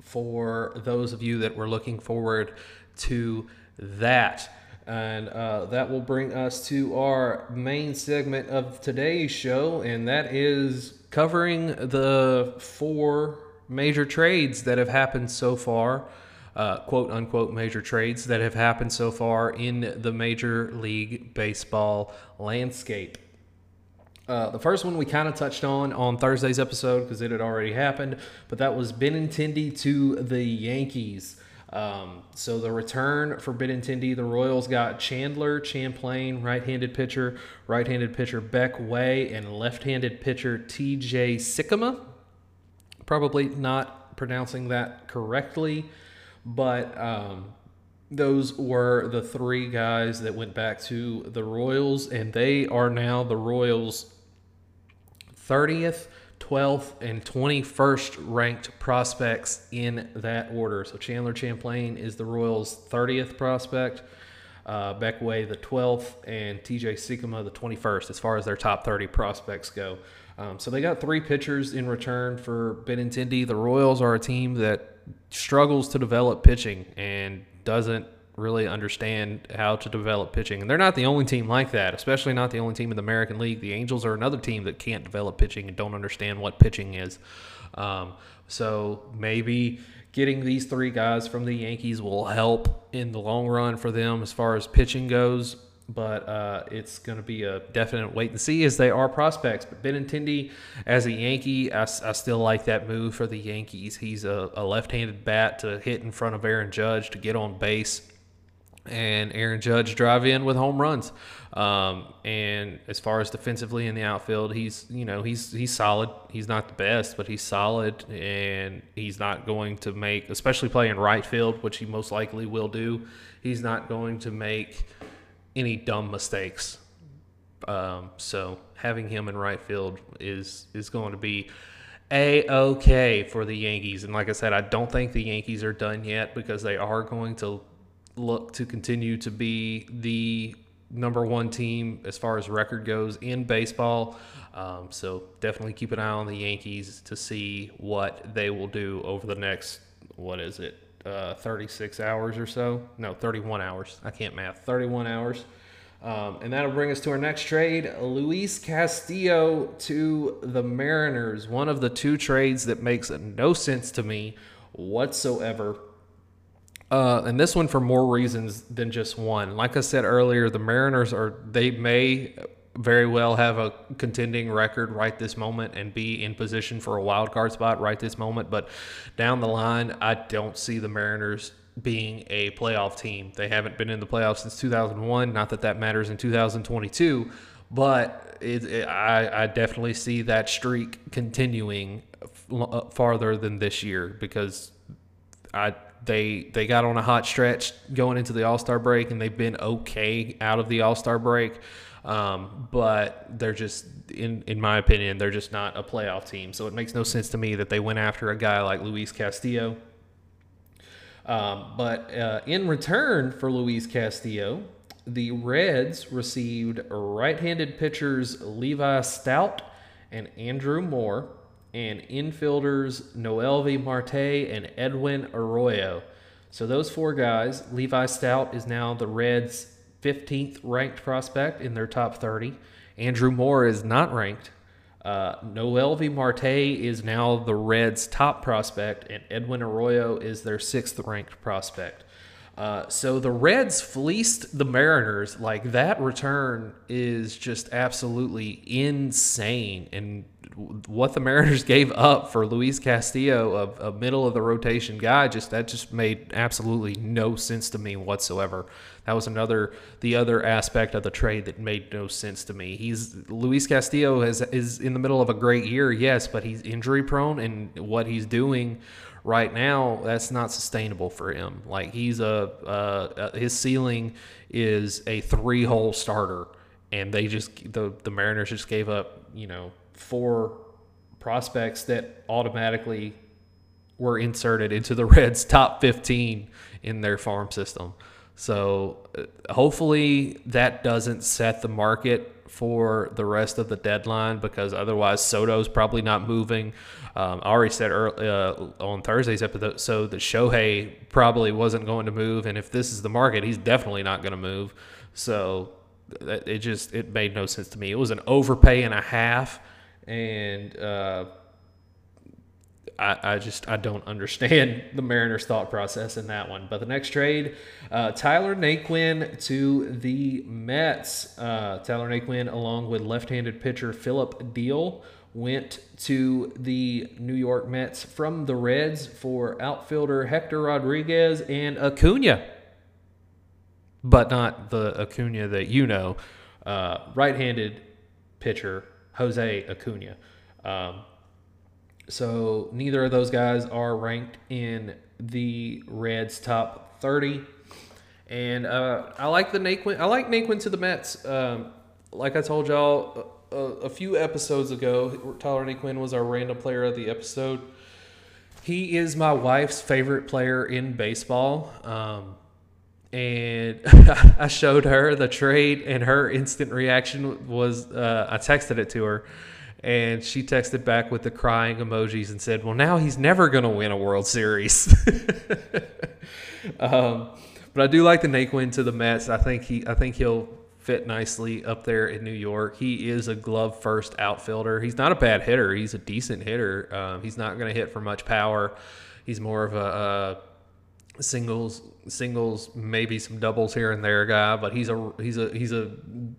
for 0.00 0.72
those 0.76 1.12
of 1.12 1.20
you 1.20 1.38
that 1.38 1.56
were 1.56 1.68
looking 1.68 1.98
forward 1.98 2.54
to 2.98 3.48
that. 3.78 4.50
And 4.86 5.28
uh, 5.28 5.66
that 5.66 5.90
will 5.90 6.00
bring 6.00 6.34
us 6.34 6.66
to 6.68 6.98
our 6.98 7.48
main 7.50 7.94
segment 7.94 8.48
of 8.48 8.80
today's 8.80 9.30
show, 9.30 9.82
and 9.82 10.08
that 10.08 10.34
is 10.34 10.94
covering 11.10 11.68
the 11.68 12.54
four 12.58 13.38
major 13.68 14.04
trades 14.04 14.64
that 14.64 14.78
have 14.78 14.88
happened 14.88 15.30
so 15.30 15.54
far, 15.54 16.04
uh, 16.56 16.78
quote 16.80 17.10
unquote 17.10 17.52
major 17.52 17.80
trades 17.80 18.26
that 18.26 18.40
have 18.40 18.54
happened 18.54 18.92
so 18.92 19.12
far 19.12 19.50
in 19.50 19.94
the 20.02 20.12
Major 20.12 20.72
League 20.72 21.32
Baseball 21.32 22.12
landscape. 22.38 23.18
Uh, 24.28 24.50
the 24.50 24.58
first 24.58 24.84
one 24.84 24.96
we 24.96 25.04
kind 25.04 25.28
of 25.28 25.34
touched 25.34 25.64
on 25.64 25.92
on 25.92 26.16
Thursday's 26.16 26.58
episode 26.58 27.02
because 27.02 27.20
it 27.20 27.30
had 27.30 27.40
already 27.40 27.72
happened, 27.72 28.16
but 28.48 28.58
that 28.58 28.76
was 28.76 28.92
Benintendi 28.92 29.78
to 29.80 30.16
the 30.16 30.42
Yankees. 30.42 31.41
Um, 31.72 32.22
so 32.34 32.58
the 32.58 32.70
return 32.70 33.38
for 33.40 33.54
Benintendi, 33.54 34.14
the 34.14 34.24
Royals 34.24 34.68
got 34.68 34.98
Chandler 34.98 35.64
Champlain, 35.64 36.42
right-handed 36.42 36.92
pitcher, 36.92 37.38
right-handed 37.66 38.14
pitcher 38.14 38.40
Beck 38.42 38.78
Way, 38.78 39.32
and 39.32 39.50
left-handed 39.50 40.20
pitcher 40.20 40.58
T.J. 40.58 41.36
Sikkema. 41.36 42.00
Probably 43.06 43.48
not 43.48 44.16
pronouncing 44.16 44.68
that 44.68 45.08
correctly, 45.08 45.86
but 46.44 46.96
um, 47.00 47.46
those 48.10 48.58
were 48.58 49.08
the 49.08 49.22
three 49.22 49.70
guys 49.70 50.20
that 50.20 50.34
went 50.34 50.54
back 50.54 50.78
to 50.82 51.22
the 51.22 51.42
Royals, 51.42 52.08
and 52.08 52.34
they 52.34 52.66
are 52.66 52.90
now 52.90 53.24
the 53.24 53.36
Royals' 53.36 54.12
30th, 55.48 56.06
12th, 56.42 57.00
and 57.00 57.24
21st 57.24 58.16
ranked 58.26 58.78
prospects 58.78 59.66
in 59.70 60.08
that 60.16 60.50
order. 60.52 60.84
So 60.84 60.96
Chandler 60.96 61.34
Champlain 61.34 61.96
is 61.96 62.16
the 62.16 62.24
Royals' 62.24 62.76
30th 62.90 63.38
prospect, 63.38 64.02
uh, 64.66 64.94
Beck 64.94 65.22
Way 65.22 65.44
the 65.44 65.56
12th, 65.56 66.14
and 66.26 66.60
TJ 66.60 66.94
Sikkema 66.94 67.44
the 67.44 67.50
21st 67.50 68.10
as 68.10 68.18
far 68.18 68.36
as 68.36 68.44
their 68.44 68.56
top 68.56 68.84
30 68.84 69.06
prospects 69.06 69.70
go. 69.70 69.98
Um, 70.38 70.58
so 70.58 70.70
they 70.70 70.80
got 70.80 71.00
three 71.00 71.20
pitchers 71.20 71.74
in 71.74 71.86
return 71.86 72.36
for 72.38 72.82
Benintendi. 72.86 73.46
The 73.46 73.56
Royals 73.56 74.00
are 74.00 74.14
a 74.14 74.18
team 74.18 74.54
that 74.54 74.96
struggles 75.30 75.88
to 75.90 75.98
develop 75.98 76.42
pitching 76.42 76.86
and 76.96 77.44
doesn't 77.64 78.06
really 78.36 78.66
understand 78.66 79.46
how 79.54 79.76
to 79.76 79.88
develop 79.88 80.32
pitching. 80.32 80.62
And 80.62 80.70
they're 80.70 80.78
not 80.78 80.94
the 80.94 81.06
only 81.06 81.24
team 81.24 81.48
like 81.48 81.72
that, 81.72 81.94
especially 81.94 82.32
not 82.32 82.50
the 82.50 82.58
only 82.58 82.74
team 82.74 82.90
in 82.90 82.96
the 82.96 83.02
American 83.02 83.38
League. 83.38 83.60
The 83.60 83.74
Angels 83.74 84.04
are 84.04 84.14
another 84.14 84.38
team 84.38 84.64
that 84.64 84.78
can't 84.78 85.04
develop 85.04 85.36
pitching 85.36 85.68
and 85.68 85.76
don't 85.76 85.94
understand 85.94 86.40
what 86.40 86.58
pitching 86.58 86.94
is. 86.94 87.18
Um, 87.74 88.14
so 88.48 89.02
maybe 89.14 89.80
getting 90.12 90.44
these 90.44 90.66
three 90.66 90.90
guys 90.90 91.28
from 91.28 91.44
the 91.44 91.54
Yankees 91.54 92.00
will 92.00 92.26
help 92.26 92.88
in 92.92 93.12
the 93.12 93.18
long 93.18 93.48
run 93.48 93.76
for 93.76 93.90
them 93.90 94.22
as 94.22 94.32
far 94.32 94.56
as 94.56 94.66
pitching 94.66 95.08
goes. 95.08 95.56
But 95.88 96.26
uh, 96.26 96.64
it's 96.70 96.98
going 96.98 97.16
to 97.16 97.22
be 97.22 97.42
a 97.42 97.58
definite 97.58 98.14
wait 98.14 98.30
and 98.30 98.40
see 98.40 98.64
as 98.64 98.78
they 98.78 98.88
are 98.88 99.10
prospects. 99.10 99.66
But 99.66 99.82
Benintendi, 99.82 100.52
as 100.86 101.04
a 101.04 101.12
Yankee, 101.12 101.70
I, 101.70 101.82
I 101.82 102.12
still 102.12 102.38
like 102.38 102.64
that 102.64 102.88
move 102.88 103.14
for 103.14 103.26
the 103.26 103.36
Yankees. 103.36 103.96
He's 103.96 104.24
a, 104.24 104.50
a 104.54 104.64
left-handed 104.64 105.24
bat 105.24 105.58
to 105.58 105.80
hit 105.80 106.00
in 106.02 106.10
front 106.10 106.34
of 106.34 106.46
Aaron 106.46 106.70
Judge 106.70 107.10
to 107.10 107.18
get 107.18 107.36
on 107.36 107.58
base 107.58 108.11
and 108.86 109.32
Aaron 109.34 109.60
Judge 109.60 109.94
drive 109.94 110.26
in 110.26 110.44
with 110.44 110.56
home 110.56 110.80
runs. 110.80 111.12
Um, 111.52 112.06
and 112.24 112.78
as 112.88 112.98
far 112.98 113.20
as 113.20 113.28
defensively 113.28 113.86
in 113.86 113.94
the 113.94 114.02
outfield, 114.02 114.54
he's 114.54 114.86
you 114.88 115.04
know 115.04 115.22
he's 115.22 115.52
he's 115.52 115.70
solid. 115.70 116.08
He's 116.30 116.48
not 116.48 116.68
the 116.68 116.74
best, 116.74 117.16
but 117.16 117.28
he's 117.28 117.42
solid, 117.42 118.04
and 118.10 118.82
he's 118.94 119.18
not 119.18 119.46
going 119.46 119.76
to 119.78 119.92
make, 119.92 120.30
especially 120.30 120.70
playing 120.70 120.96
right 120.96 121.24
field, 121.24 121.62
which 121.62 121.76
he 121.76 121.86
most 121.86 122.10
likely 122.10 122.46
will 122.46 122.68
do. 122.68 123.06
He's 123.42 123.60
not 123.60 123.88
going 123.88 124.18
to 124.20 124.30
make 124.30 124.84
any 125.54 125.76
dumb 125.76 126.10
mistakes. 126.10 126.78
Um, 127.68 128.10
so 128.16 128.58
having 128.74 129.08
him 129.08 129.28
in 129.28 129.36
right 129.36 129.62
field 129.62 129.98
is 130.18 130.66
is 130.72 130.88
going 130.88 131.12
to 131.12 131.18
be 131.18 131.50
a 132.10 132.46
okay 132.48 133.24
for 133.24 133.44
the 133.44 133.56
Yankees. 133.56 134.04
And 134.04 134.12
like 134.12 134.28
I 134.28 134.32
said, 134.32 134.52
I 134.52 134.62
don't 134.62 134.90
think 134.90 135.12
the 135.12 135.22
Yankees 135.22 135.62
are 135.62 135.72
done 135.72 136.04
yet 136.04 136.34
because 136.34 136.62
they 136.62 136.76
are 136.76 137.02
going 137.02 137.36
to 137.36 137.60
look 138.16 138.52
to 138.54 138.66
continue 138.66 139.16
to 139.18 139.30
be 139.30 139.86
the 139.90 140.54
number 140.90 141.24
one 141.24 141.48
team 141.50 142.00
as 142.04 142.18
far 142.18 142.38
as 142.38 142.48
record 142.48 142.84
goes 142.84 143.16
in 143.16 143.44
baseball. 143.44 144.18
Um, 144.54 144.88
so 144.90 145.24
definitely 145.40 145.72
keep 145.72 145.92
an 145.92 145.98
eye 145.98 146.10
on 146.10 146.26
the 146.26 146.36
Yankees 146.36 147.00
to 147.06 147.16
see 147.16 147.70
what 147.78 148.34
they 148.34 148.50
will 148.50 148.66
do 148.66 149.00
over 149.04 149.26
the 149.26 149.34
next, 149.34 149.80
what 150.16 150.38
is 150.38 150.58
it, 150.58 150.76
uh, 151.06 151.34
36 151.34 152.00
hours 152.00 152.36
or 152.36 152.46
so? 152.46 152.86
No, 152.98 153.14
31 153.14 153.62
hours. 153.62 154.00
I 154.04 154.10
can't 154.10 154.34
math. 154.34 154.64
31 154.64 155.06
hours. 155.06 155.44
Um, 156.02 156.38
and 156.42 156.52
that'll 156.52 156.72
bring 156.72 156.90
us 156.90 156.98
to 157.00 157.10
our 157.10 157.18
next 157.18 157.44
trade 157.44 157.92
Luis 158.00 158.58
Castillo 158.58 159.66
to 159.78 160.38
the 160.42 160.62
Mariners. 160.62 161.46
One 161.48 161.68
of 161.68 161.80
the 161.80 161.88
two 161.88 162.16
trades 162.16 162.66
that 162.66 162.82
makes 162.82 163.08
no 163.08 163.54
sense 163.54 163.92
to 163.92 164.02
me 164.02 164.36
whatsoever. 164.72 165.76
Uh, 166.92 167.22
and 167.24 167.40
this 167.40 167.56
one 167.56 167.66
for 167.68 167.80
more 167.80 168.06
reasons 168.06 168.64
than 168.64 168.90
just 168.90 169.16
one. 169.16 169.56
Like 169.56 169.78
I 169.78 169.80
said 169.80 170.04
earlier, 170.04 170.50
the 170.50 170.58
Mariners 170.58 171.14
are 171.14 171.36
they 171.50 171.70
may 171.70 172.34
very 172.76 173.06
well 173.06 173.34
have 173.36 173.56
a 173.56 173.72
contending 173.96 174.50
record 174.50 174.92
right 174.92 175.18
this 175.18 175.38
moment 175.38 175.74
and 175.74 175.94
be 175.94 176.22
in 176.22 176.34
position 176.34 176.80
for 176.80 176.98
a 176.98 177.02
wild 177.02 177.32
card 177.32 177.50
spot 177.50 177.80
right 177.80 177.98
this 177.98 178.18
moment. 178.18 178.50
But 178.50 178.68
down 179.16 179.40
the 179.40 179.48
line, 179.48 179.96
I 180.02 180.12
don't 180.12 180.58
see 180.58 180.78
the 180.78 180.88
Mariners 180.90 181.52
being 181.80 182.24
a 182.28 182.50
playoff 182.50 182.98
team. 182.98 183.32
They 183.36 183.48
haven't 183.48 183.78
been 183.78 183.88
in 183.88 183.98
the 183.98 184.06
playoffs 184.06 184.38
since 184.40 184.60
2001. 184.60 185.32
Not 185.32 185.48
that 185.48 185.62
that 185.62 185.78
matters 185.78 186.10
in 186.10 186.18
2022, 186.18 187.30
but 187.70 188.36
it, 188.42 188.66
it, 188.66 188.86
I, 188.86 189.44
I 189.44 189.46
definitely 189.46 189.94
see 189.94 190.20
that 190.22 190.46
streak 190.50 191.10
continuing 191.10 192.02
f- 192.22 192.92
farther 192.92 193.38
than 193.38 193.60
this 193.60 193.82
year 193.82 194.14
because 194.20 194.72
I 195.54 195.74
they 196.04 196.50
they 196.52 196.66
got 196.66 196.84
on 196.84 196.96
a 196.96 197.02
hot 197.02 197.26
stretch 197.26 197.72
going 197.92 198.18
into 198.18 198.32
the 198.32 198.44
All 198.44 198.58
Star 198.58 198.78
break, 198.78 199.10
and 199.10 199.20
they've 199.20 199.36
been 199.36 199.56
okay 199.56 200.36
out 200.40 200.58
of 200.58 200.68
the 200.68 200.82
All 200.82 200.94
Star 200.94 201.18
break. 201.18 201.60
Um, 202.04 202.68
but 202.72 203.26
they're 203.38 203.52
just, 203.52 203.86
in 204.10 204.42
in 204.46 204.60
my 204.60 204.78
opinion, 204.78 205.18
they're 205.18 205.30
just 205.30 205.52
not 205.52 205.76
a 205.76 205.82
playoff 205.82 206.28
team. 206.28 206.52
So 206.52 206.66
it 206.66 206.74
makes 206.74 206.94
no 206.94 207.04
sense 207.04 207.28
to 207.30 207.38
me 207.38 207.54
that 207.54 207.68
they 207.68 207.80
went 207.80 207.98
after 207.98 208.30
a 208.30 208.36
guy 208.36 208.60
like 208.62 208.82
Luis 208.82 209.12
Castillo. 209.12 209.76
Um, 211.24 211.74
but 211.76 212.12
uh, 212.12 212.40
in 212.46 212.66
return 212.66 213.30
for 213.30 213.52
Luis 213.52 213.86
Castillo, 213.86 214.64
the 215.06 215.30
Reds 215.30 216.10
received 216.10 216.80
right-handed 216.90 217.78
pitchers 217.78 218.40
Levi 218.40 219.00
Stout 219.02 219.62
and 220.10 220.28
Andrew 220.36 220.82
Moore 220.82 221.28
and 221.74 222.00
infielders 222.02 223.14
Noelvi 223.16 223.82
Marte 223.82 224.14
and 224.50 224.70
Edwin 224.76 225.28
Arroyo. 225.32 226.02
So 226.50 226.66
those 226.66 226.90
four 226.90 227.14
guys, 227.14 227.64
Levi 227.72 228.06
Stout 228.06 228.54
is 228.54 228.66
now 228.66 228.92
the 228.94 229.06
Reds' 229.06 229.74
15th 230.02 230.58
ranked 230.62 231.02
prospect 231.02 231.62
in 231.62 231.74
their 231.74 231.86
top 231.86 232.16
30. 232.16 232.54
Andrew 232.98 233.30
Moore 233.30 233.66
is 233.66 233.84
not 233.84 234.12
ranked. 234.12 234.50
Uh, 235.04 235.36
Noelvi 235.40 236.12
Marte 236.12 236.44
is 236.44 237.02
now 237.02 237.36
the 237.36 237.54
Reds' 237.54 238.06
top 238.06 238.42
prospect, 238.42 239.10
and 239.10 239.22
Edwin 239.30 239.62
Arroyo 239.62 240.16
is 240.16 240.42
their 240.42 240.58
sixth 240.58 240.98
ranked 241.00 241.40
prospect. 241.40 242.04
Uh, 242.56 242.86
so 242.88 243.18
the 243.18 243.30
Reds 243.30 243.80
fleeced 243.80 244.56
the 244.56 244.64
Mariners. 244.64 245.40
Like 245.40 245.72
that 245.72 246.00
return 246.00 246.74
is 246.88 247.36
just 247.36 247.72
absolutely 247.72 248.62
insane. 248.66 249.88
And 249.92 250.24
what 250.56 251.14
the 251.14 251.20
Mariners 251.20 251.64
gave 251.64 251.92
up 251.92 252.30
for 252.32 252.46
Luis 252.46 252.78
Castillo, 252.78 253.74
a, 253.80 253.88
a, 253.88 253.92
middle 253.92 254.26
of 254.26 254.34
the 254.34 254.42
rotation 254.42 254.98
guy, 254.98 255.28
just 255.28 255.50
that 255.50 255.68
just 255.68 255.92
made 255.92 256.32
absolutely 256.32 256.94
no 257.00 257.36
sense 257.36 257.70
to 257.70 257.78
me 257.78 257.96
whatsoever. 257.96 258.66
That 259.04 259.14
was 259.14 259.26
another 259.26 259.72
the 260.00 260.16
other 260.16 260.44
aspect 260.44 260.94
of 260.94 261.02
the 261.02 261.10
trade 261.10 261.46
that 261.46 261.58
made 261.58 261.92
no 261.92 262.06
sense 262.06 262.44
to 262.44 262.54
me. 262.54 262.76
He's 262.76 263.14
Luis 263.28 263.66
Castillo 263.66 264.22
has 264.22 264.40
is 264.40 264.80
in 264.80 264.92
the 264.92 264.98
middle 264.98 265.20
of 265.20 265.28
a 265.28 265.34
great 265.34 265.66
year, 265.66 265.90
yes, 265.90 266.28
but 266.28 266.44
he's 266.44 266.62
injury 266.62 267.02
prone, 267.02 267.38
and 267.38 267.76
what 267.78 268.06
he's 268.06 268.26
doing 268.26 268.80
right 269.24 269.52
now 269.52 270.00
that's 270.02 270.30
not 270.30 270.52
sustainable 270.52 271.10
for 271.10 271.32
him. 271.32 271.62
Like 271.66 271.92
he's 271.92 272.20
a 272.20 272.50
uh, 272.66 273.36
his 273.36 273.58
ceiling 273.58 274.14
is 274.50 275.02
a 275.06 275.20
three 275.20 275.64
hole 275.64 275.92
starter, 275.92 276.46
and 276.90 277.12
they 277.12 277.26
just 277.26 277.72
the 277.72 277.92
the 278.02 278.10
Mariners 278.10 278.50
just 278.50 278.68
gave 278.68 278.88
up 278.88 279.22
you 279.34 279.46
know 279.46 279.72
four 280.02 280.58
prospects 281.18 281.84
that 281.84 282.24
automatically 282.28 283.14
were 283.98 284.18
inserted 284.18 284.72
into 284.72 284.94
the 284.94 285.06
Reds' 285.06 285.44
top 285.44 285.80
15 285.80 286.48
in 286.82 287.00
their 287.00 287.16
farm 287.16 287.50
system. 287.50 287.94
So 288.34 289.08
uh, 289.16 289.52
hopefully 289.52 290.40
that 290.46 290.82
doesn't 290.82 291.22
set 291.22 291.62
the 291.62 291.68
market 291.68 292.28
for 292.48 293.10
the 293.14 293.24
rest 293.24 293.58
of 293.58 293.68
the 293.68 293.76
deadline 293.76 294.38
because 294.38 294.74
otherwise 294.74 295.24
Soto's 295.24 295.68
probably 295.68 296.02
not 296.02 296.26
moving. 296.26 296.72
Um, 297.14 297.40
I 297.42 297.50
already 297.50 297.72
said 297.72 297.90
early, 297.90 298.28
uh, 298.28 298.84
on 298.84 299.02
Thursday's 299.02 299.42
episode 299.42 299.80
so 299.80 300.06
that 300.06 300.18
Shohei 300.18 300.92
probably 301.08 301.52
wasn't 301.52 301.86
going 301.86 302.06
to 302.06 302.12
move, 302.12 302.46
and 302.46 302.58
if 302.58 302.70
this 302.70 302.92
is 302.92 303.00
the 303.00 303.08
market, 303.08 303.44
he's 303.44 303.58
definitely 303.58 304.02
not 304.02 304.22
going 304.22 304.32
to 304.32 304.38
move. 304.38 304.74
So 305.14 305.72
it 306.20 306.58
just 306.58 306.92
it 306.94 307.10
made 307.10 307.34
no 307.34 307.46
sense 307.46 307.68
to 307.68 307.78
me. 307.78 307.90
It 307.90 307.98
was 307.98 308.10
an 308.10 308.20
overpay 308.26 308.82
and 308.82 308.92
a 308.92 309.00
half 309.00 309.60
and 310.06 310.76
uh, 310.78 311.26
I, 312.98 313.34
I 313.34 313.38
just 313.38 313.68
I 313.68 313.76
don't 313.76 314.06
understand 314.06 314.84
the 314.94 315.02
Mariners' 315.02 315.46
thought 315.46 315.70
process 315.70 316.16
in 316.16 316.28
that 316.28 316.48
one. 316.48 316.66
But 316.70 316.80
the 316.80 316.86
next 316.86 317.10
trade, 317.10 317.56
uh, 317.90 318.12
Tyler 318.12 318.54
Naquin 318.54 319.42
to 319.46 319.90
the 319.90 320.42
Mets. 320.46 321.38
Uh, 321.38 321.78
Tyler 321.84 322.08
Naquin, 322.08 322.50
along 322.52 322.90
with 322.90 323.02
left-handed 323.02 323.60
pitcher 323.60 323.92
Phillip 323.92 324.54
Diehl, 324.54 325.02
went 325.34 325.80
to 325.96 326.52
the 326.56 327.08
New 327.18 327.34
York 327.34 327.68
Mets 327.68 328.04
from 328.04 328.46
the 328.46 328.54
Reds 328.54 329.06
for 329.06 329.60
outfielder 329.62 330.26
Hector 330.26 330.62
Rodriguez 330.62 331.40
and 331.42 331.78
Acuna, 331.78 332.46
but 334.04 334.30
not 334.30 334.70
the 334.70 335.00
Acuna 335.00 335.48
that 335.48 335.68
you 335.68 335.86
know. 335.86 336.16
Uh, 336.64 337.10
right-handed 337.16 337.82
pitcher 338.38 338.84
Jose 339.14 339.66
Acuna. 339.68 340.16
Um, 340.64 341.00
so 342.08 342.68
neither 342.72 343.04
of 343.04 343.10
those 343.10 343.30
guys 343.30 343.64
are 343.66 343.96
ranked 343.96 344.38
in 344.48 344.94
the 345.18 345.82
Reds 345.86 346.38
top 346.40 347.00
30. 347.00 347.42
And 348.28 348.66
uh, 348.66 349.10
I 349.18 349.26
like 349.26 349.52
the 349.52 349.58
Naquin. 349.58 350.00
I 350.00 350.06
like 350.06 350.28
Naquin 350.28 350.60
to 350.60 350.70
the 350.70 350.76
Mets. 350.76 351.24
Um, 351.24 351.72
like 352.10 352.36
I 352.36 352.42
told 352.42 352.68
y'all 352.68 353.32
a, 353.50 353.56
a, 353.56 353.90
few 353.90 354.16
episodes 354.16 354.70
ago, 354.70 355.36
Tyler 355.38 355.64
Naquin 355.64 355.98
was 355.98 356.14
our 356.14 356.24
random 356.24 356.56
player 356.56 356.84
of 356.84 356.96
the 356.96 357.10
episode. 357.10 357.60
He 358.62 358.96
is 358.96 359.16
my 359.16 359.32
wife's 359.32 359.80
favorite 359.80 360.28
player 360.28 360.64
in 360.64 360.92
baseball. 360.92 361.72
Um, 361.84 362.36
and 363.12 363.80
I 364.38 364.48
showed 364.48 364.84
her 364.84 365.14
the 365.14 365.28
trade, 365.28 365.82
and 365.82 366.02
her 366.02 366.30
instant 366.30 366.72
reaction 366.72 367.46
was 367.46 367.90
uh, 367.90 368.26
I 368.30 368.38
texted 368.38 368.78
it 368.78 368.90
to 368.90 369.04
her 369.04 369.24
and 369.84 370.22
she 370.22 370.44
texted 370.44 370.84
back 370.84 371.10
with 371.10 371.22
the 371.22 371.30
crying 371.30 371.78
emojis 371.78 372.30
and 372.30 372.40
said, 372.40 372.64
"Well, 372.64 372.74
now 372.74 372.98
he's 372.98 373.18
never 373.18 373.48
going 373.48 373.64
to 373.64 373.70
win 373.70 373.90
a 373.90 373.96
World 373.96 374.26
Series." 374.26 374.94
um, 376.80 377.30
but 377.74 377.82
I 377.82 377.86
do 377.88 378.02
like 378.02 378.20
the 378.22 378.28
Naquin 378.28 378.72
to 378.72 378.82
the 378.82 378.92
Mets. 378.92 379.28
I 379.28 379.38
think 379.38 379.64
he, 379.64 379.84
I 379.86 379.94
think 379.94 380.14
he'll 380.14 380.48
fit 380.78 381.06
nicely 381.06 381.64
up 381.64 381.84
there 381.84 382.06
in 382.06 382.22
New 382.22 382.32
York. 382.32 382.76
He 382.76 383.08
is 383.08 383.28
a 383.28 383.34
glove 383.34 383.80
first 383.80 384.14
outfielder. 384.18 384.80
He's 384.80 384.96
not 384.96 385.12
a 385.12 385.14
bad 385.14 385.42
hitter. 385.42 385.74
He's 385.74 385.94
a 385.94 385.98
decent 385.98 386.42
hitter. 386.42 386.88
Um, 386.94 387.22
he's 387.22 387.38
not 387.38 387.58
going 387.58 387.72
to 387.72 387.80
hit 387.80 387.92
for 387.92 388.00
much 388.00 388.24
power. 388.24 388.76
He's 389.24 389.40
more 389.40 389.64
of 389.64 389.74
a, 389.74 389.78
a 389.78 390.38
singles 391.20 391.82
singles 392.08 392.74
maybe 392.74 393.18
some 393.18 393.38
doubles 393.38 393.74
here 393.74 393.92
and 393.92 394.02
there 394.02 394.24
guy 394.24 394.56
but 394.56 394.72
he's 394.72 394.88
a 394.88 395.12
he's 395.20 395.36
a 395.36 395.52
he's 395.56 395.70
a 395.70 395.90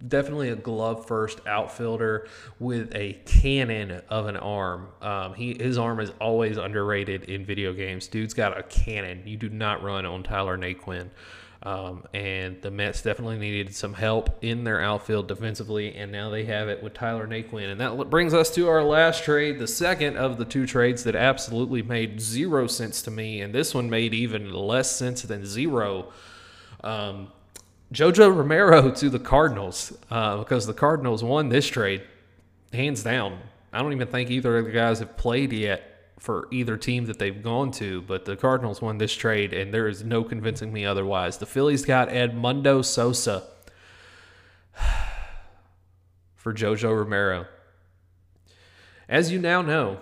definitely 0.07 0.49
a 0.49 0.55
glove 0.55 1.05
first 1.07 1.39
outfielder 1.47 2.27
with 2.59 2.93
a 2.95 3.13
cannon 3.25 4.01
of 4.09 4.27
an 4.27 4.37
arm. 4.37 4.89
Um, 5.01 5.33
he 5.33 5.55
his 5.59 5.77
arm 5.77 5.99
is 5.99 6.11
always 6.21 6.57
underrated 6.57 7.25
in 7.25 7.45
video 7.45 7.73
games. 7.73 8.07
Dude's 8.07 8.33
got 8.33 8.57
a 8.57 8.63
cannon. 8.63 9.23
You 9.25 9.37
do 9.37 9.49
not 9.49 9.81
run 9.83 10.05
on 10.05 10.23
Tyler 10.23 10.57
Naquin 10.57 11.09
um, 11.63 12.03
and 12.13 12.61
the 12.61 12.69
Mets 12.69 13.01
definitely 13.01 13.37
needed 13.37 13.73
some 13.73 13.93
help 13.93 14.37
in 14.43 14.65
their 14.65 14.81
outfield 14.81 15.29
defensively, 15.29 15.95
and 15.95 16.11
now 16.11 16.29
they 16.29 16.43
have 16.43 16.67
it 16.67 16.83
with 16.83 16.93
Tyler 16.93 17.25
Naquin. 17.25 17.71
And 17.71 17.79
that 17.79 18.09
brings 18.09 18.33
us 18.33 18.53
to 18.55 18.67
our 18.67 18.83
last 18.83 19.23
trade, 19.23 19.59
the 19.59 19.67
second 19.67 20.17
of 20.17 20.37
the 20.37 20.43
two 20.43 20.67
trades 20.67 21.05
that 21.05 21.15
absolutely 21.15 21.81
made 21.81 22.19
zero 22.19 22.67
sense 22.67 23.01
to 23.03 23.11
me, 23.11 23.39
and 23.39 23.55
this 23.55 23.73
one 23.73 23.89
made 23.89 24.13
even 24.13 24.51
less 24.51 24.93
sense 24.93 25.21
than 25.21 25.45
zero. 25.45 26.11
Um, 26.83 27.29
Jojo 27.93 28.35
Romero 28.35 28.91
to 28.91 29.09
the 29.09 29.19
Cardinals 29.19 29.95
uh, 30.11 30.37
because 30.37 30.67
the 30.67 30.73
Cardinals 30.73 31.23
won 31.23 31.47
this 31.47 31.67
trade 31.67 32.03
hands 32.73 33.03
down. 33.03 33.39
I 33.71 33.81
don't 33.81 33.93
even 33.93 34.07
think 34.07 34.29
either 34.29 34.57
of 34.57 34.65
the 34.65 34.71
guys 34.71 34.99
have 34.99 35.15
played 35.15 35.53
yet 35.53 35.92
for 36.19 36.47
either 36.51 36.77
team 36.77 37.05
that 37.05 37.19
they've 37.19 37.43
gone 37.43 37.71
to, 37.71 38.01
but 38.01 38.25
the 38.25 38.35
Cardinals 38.35 38.81
won 38.81 38.97
this 38.97 39.13
trade, 39.13 39.53
and 39.53 39.73
there 39.73 39.87
is 39.87 40.03
no 40.03 40.23
convincing 40.23 40.71
me 40.71 40.85
otherwise. 40.85 41.37
The 41.37 41.45
Phillies 41.45 41.85
got 41.85 42.09
Edmundo 42.09 42.83
Sosa 42.83 43.43
for 46.35 46.53
Jojo 46.53 46.97
Romero. 46.97 47.45
As 49.09 49.31
you 49.31 49.39
now 49.39 49.61
know, 49.61 49.99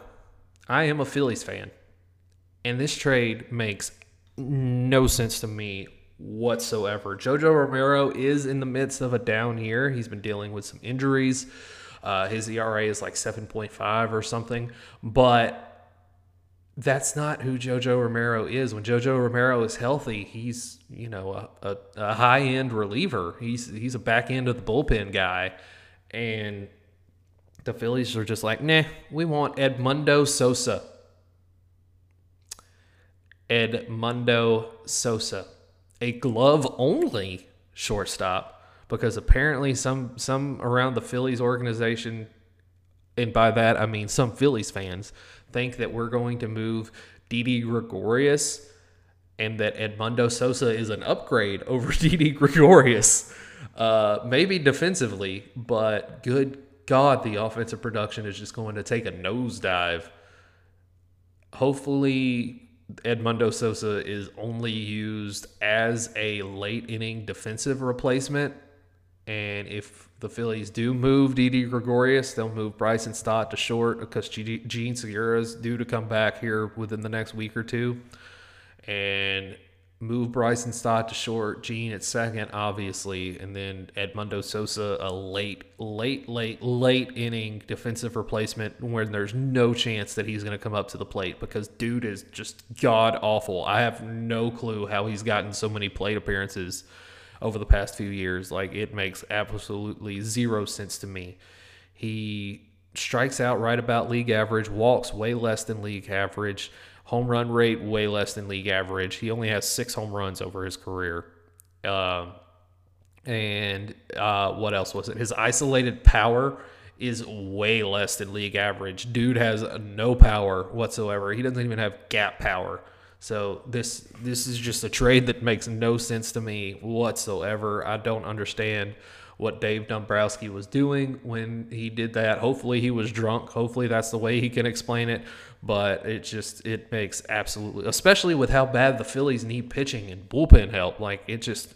I 0.67 0.83
am 0.83 0.99
a 0.99 1.05
Phillies 1.05 1.43
fan, 1.43 1.71
and 2.63 2.79
this 2.79 2.95
trade 2.95 3.51
makes 3.51 3.91
no 4.37 5.07
sense 5.07 5.39
to 5.39 5.47
me 5.47 5.87
whatsoever. 6.17 7.17
Jojo 7.17 7.53
Romero 7.53 8.11
is 8.11 8.45
in 8.45 8.59
the 8.59 8.65
midst 8.65 9.01
of 9.01 9.13
a 9.13 9.19
down 9.19 9.57
year. 9.57 9.89
He's 9.89 10.07
been 10.07 10.21
dealing 10.21 10.51
with 10.51 10.65
some 10.65 10.79
injuries. 10.83 11.47
Uh, 12.03 12.27
his 12.27 12.47
ERA 12.47 12.85
is 12.85 13.01
like 13.01 13.13
7.5 13.13 14.11
or 14.11 14.21
something, 14.21 14.71
but 15.03 15.70
that's 16.77 17.15
not 17.15 17.41
who 17.41 17.57
Jojo 17.57 18.01
Romero 18.01 18.45
is. 18.45 18.73
When 18.73 18.83
Jojo 18.83 19.19
Romero 19.19 19.63
is 19.63 19.75
healthy, 19.75 20.23
he's 20.23 20.79
you 20.89 21.09
know 21.09 21.33
a, 21.33 21.49
a, 21.61 21.77
a 21.97 22.13
high 22.13 22.41
end 22.41 22.71
reliever. 22.71 23.35
He's 23.39 23.67
he's 23.67 23.95
a 23.95 23.99
back 23.99 24.31
end 24.31 24.47
of 24.47 24.55
the 24.55 24.61
bullpen 24.61 25.11
guy, 25.11 25.53
and 26.11 26.69
the 27.63 27.73
Phillies 27.73 28.15
are 28.15 28.25
just 28.25 28.43
like, 28.43 28.61
nah, 28.61 28.83
we 29.11 29.25
want 29.25 29.57
Edmundo 29.57 30.27
Sosa. 30.27 30.83
Edmundo 33.49 34.69
Sosa, 34.85 35.45
a 35.99 36.13
glove 36.13 36.73
only 36.77 37.49
shortstop, 37.73 38.65
because 38.87 39.17
apparently 39.17 39.75
some 39.75 40.17
some 40.17 40.61
around 40.61 40.93
the 40.93 41.01
Phillies 41.01 41.41
organization, 41.41 42.27
and 43.17 43.33
by 43.33 43.51
that 43.51 43.77
I 43.77 43.85
mean 43.87 44.07
some 44.07 44.31
Phillies 44.31 44.71
fans 44.71 45.11
think 45.51 45.77
that 45.77 45.93
we're 45.93 46.09
going 46.09 46.39
to 46.39 46.47
move 46.47 46.91
Didi 47.29 47.61
Gregorius 47.61 48.67
and 49.39 49.59
that 49.59 49.75
Edmundo 49.75 50.31
Sosa 50.31 50.69
is 50.69 50.89
an 50.89 51.03
upgrade 51.03 51.63
over 51.63 51.91
Didi 51.99 52.31
Gregorius. 52.31 53.33
Uh, 53.75 54.19
maybe 54.25 54.59
defensively, 54.59 55.45
but 55.55 56.23
good 56.23 56.61
God, 56.85 57.23
the 57.23 57.35
offensive 57.35 57.81
production 57.81 58.25
is 58.25 58.37
just 58.37 58.53
going 58.53 58.75
to 58.75 58.83
take 58.83 59.05
a 59.05 59.11
nosedive. 59.11 60.09
Hopefully, 61.53 62.69
Edmundo 63.05 63.53
Sosa 63.53 64.05
is 64.05 64.29
only 64.37 64.71
used 64.71 65.47
as 65.61 66.11
a 66.15 66.41
late 66.41 66.89
inning 66.89 67.25
defensive 67.25 67.81
replacement. 67.81 68.53
And 69.27 69.67
if 69.67 70.09
the 70.21 70.29
Phillies 70.29 70.69
do 70.69 70.93
move 70.93 71.35
Didi 71.35 71.63
Gregorius. 71.63 72.33
They'll 72.33 72.53
move 72.53 72.77
Bryson 72.77 73.13
Stott 73.13 73.51
to 73.51 73.57
short 73.57 73.99
because 73.99 74.29
Jean 74.29 74.95
Segura 74.95 75.41
is 75.41 75.55
due 75.55 75.77
to 75.77 75.83
come 75.83 76.07
back 76.07 76.39
here 76.39 76.67
within 76.77 77.01
the 77.01 77.09
next 77.09 77.33
week 77.33 77.57
or 77.57 77.63
two. 77.63 77.99
And 78.87 79.57
move 79.99 80.31
Bryson 80.31 80.73
Stott 80.73 81.09
to 81.09 81.15
short, 81.15 81.63
Jean 81.63 81.91
at 81.91 82.03
second, 82.03 82.51
obviously, 82.53 83.39
and 83.39 83.55
then 83.55 83.89
Edmundo 83.97 84.43
Sosa, 84.43 84.97
a 84.99 85.11
late, 85.11 85.63
late, 85.79 86.29
late, 86.29 86.61
late 86.61 87.11
inning 87.15 87.63
defensive 87.67 88.15
replacement 88.15 88.79
where 88.81 89.05
there's 89.05 89.33
no 89.33 89.73
chance 89.73 90.13
that 90.15 90.27
he's 90.27 90.43
going 90.43 90.57
to 90.57 90.63
come 90.63 90.73
up 90.73 90.87
to 90.89 90.97
the 90.97 91.05
plate 91.05 91.39
because 91.39 91.67
dude 91.67 92.05
is 92.05 92.23
just 92.31 92.63
god 92.79 93.17
awful. 93.21 93.65
I 93.65 93.81
have 93.81 94.03
no 94.03 94.51
clue 94.51 94.85
how 94.85 95.07
he's 95.07 95.23
gotten 95.23 95.51
so 95.51 95.67
many 95.67 95.89
plate 95.89 96.17
appearances 96.17 96.83
over 97.41 97.57
the 97.57 97.65
past 97.65 97.95
few 97.95 98.09
years. 98.09 98.51
Like 98.51 98.73
it 98.73 98.93
makes 98.93 99.23
absolutely 99.29 100.21
zero 100.21 100.65
sense 100.65 100.97
to 100.99 101.07
me. 101.07 101.37
He 101.93 102.69
strikes 102.93 103.39
out 103.39 103.59
right 103.59 103.79
about 103.79 104.09
league 104.09 104.29
average, 104.29 104.69
walks 104.69 105.13
way 105.13 105.33
less 105.33 105.63
than 105.63 105.81
league 105.81 106.09
average, 106.09 106.71
home 107.05 107.27
run 107.27 107.51
rate 107.51 107.81
way 107.81 108.07
less 108.07 108.33
than 108.33 108.47
league 108.47 108.67
average. 108.67 109.15
He 109.15 109.31
only 109.31 109.49
has 109.49 109.67
six 109.67 109.93
home 109.93 110.11
runs 110.11 110.41
over 110.41 110.65
his 110.65 110.77
career. 110.77 111.25
Um, 111.83 112.33
and 113.25 113.93
uh, 114.15 114.53
what 114.53 114.73
else 114.73 114.93
was 114.93 115.09
it? 115.09 115.17
His 115.17 115.31
isolated 115.31 116.03
power 116.03 116.57
is 116.99 117.25
way 117.25 117.83
less 117.83 118.17
than 118.17 118.33
league 118.33 118.55
average. 118.55 119.11
Dude 119.11 119.37
has 119.37 119.63
no 119.79 120.15
power 120.15 120.63
whatsoever. 120.71 121.33
He 121.33 121.41
doesn't 121.41 121.63
even 121.63 121.79
have 121.79 121.97
gap 122.09 122.39
power. 122.39 122.81
So 123.21 123.61
this 123.67 124.07
this 124.23 124.47
is 124.47 124.57
just 124.57 124.83
a 124.83 124.89
trade 124.89 125.27
that 125.27 125.43
makes 125.43 125.67
no 125.67 125.97
sense 125.97 126.31
to 126.31 126.41
me 126.41 126.79
whatsoever. 126.81 127.85
I 127.85 127.97
don't 127.97 128.25
understand 128.25 128.95
what 129.37 129.61
Dave 129.61 129.87
Dombrowski 129.87 130.49
was 130.49 130.65
doing 130.65 131.19
when 131.21 131.67
he 131.69 131.91
did 131.91 132.13
that. 132.13 132.39
Hopefully 132.39 132.81
he 132.81 132.89
was 132.89 133.11
drunk. 133.11 133.51
Hopefully 133.51 133.85
that's 133.87 134.09
the 134.09 134.17
way 134.17 134.41
he 134.41 134.49
can 134.49 134.65
explain 134.65 135.07
it. 135.07 135.21
But 135.61 136.03
it 136.07 136.23
just 136.23 136.65
it 136.65 136.91
makes 136.91 137.21
absolutely 137.29 137.85
especially 137.85 138.33
with 138.33 138.49
how 138.49 138.65
bad 138.65 138.97
the 138.97 139.03
Phillies 139.03 139.45
need 139.45 139.69
pitching 139.69 140.09
and 140.09 140.27
bullpen 140.27 140.71
help. 140.71 140.99
Like 140.99 141.21
it 141.27 141.43
just 141.43 141.75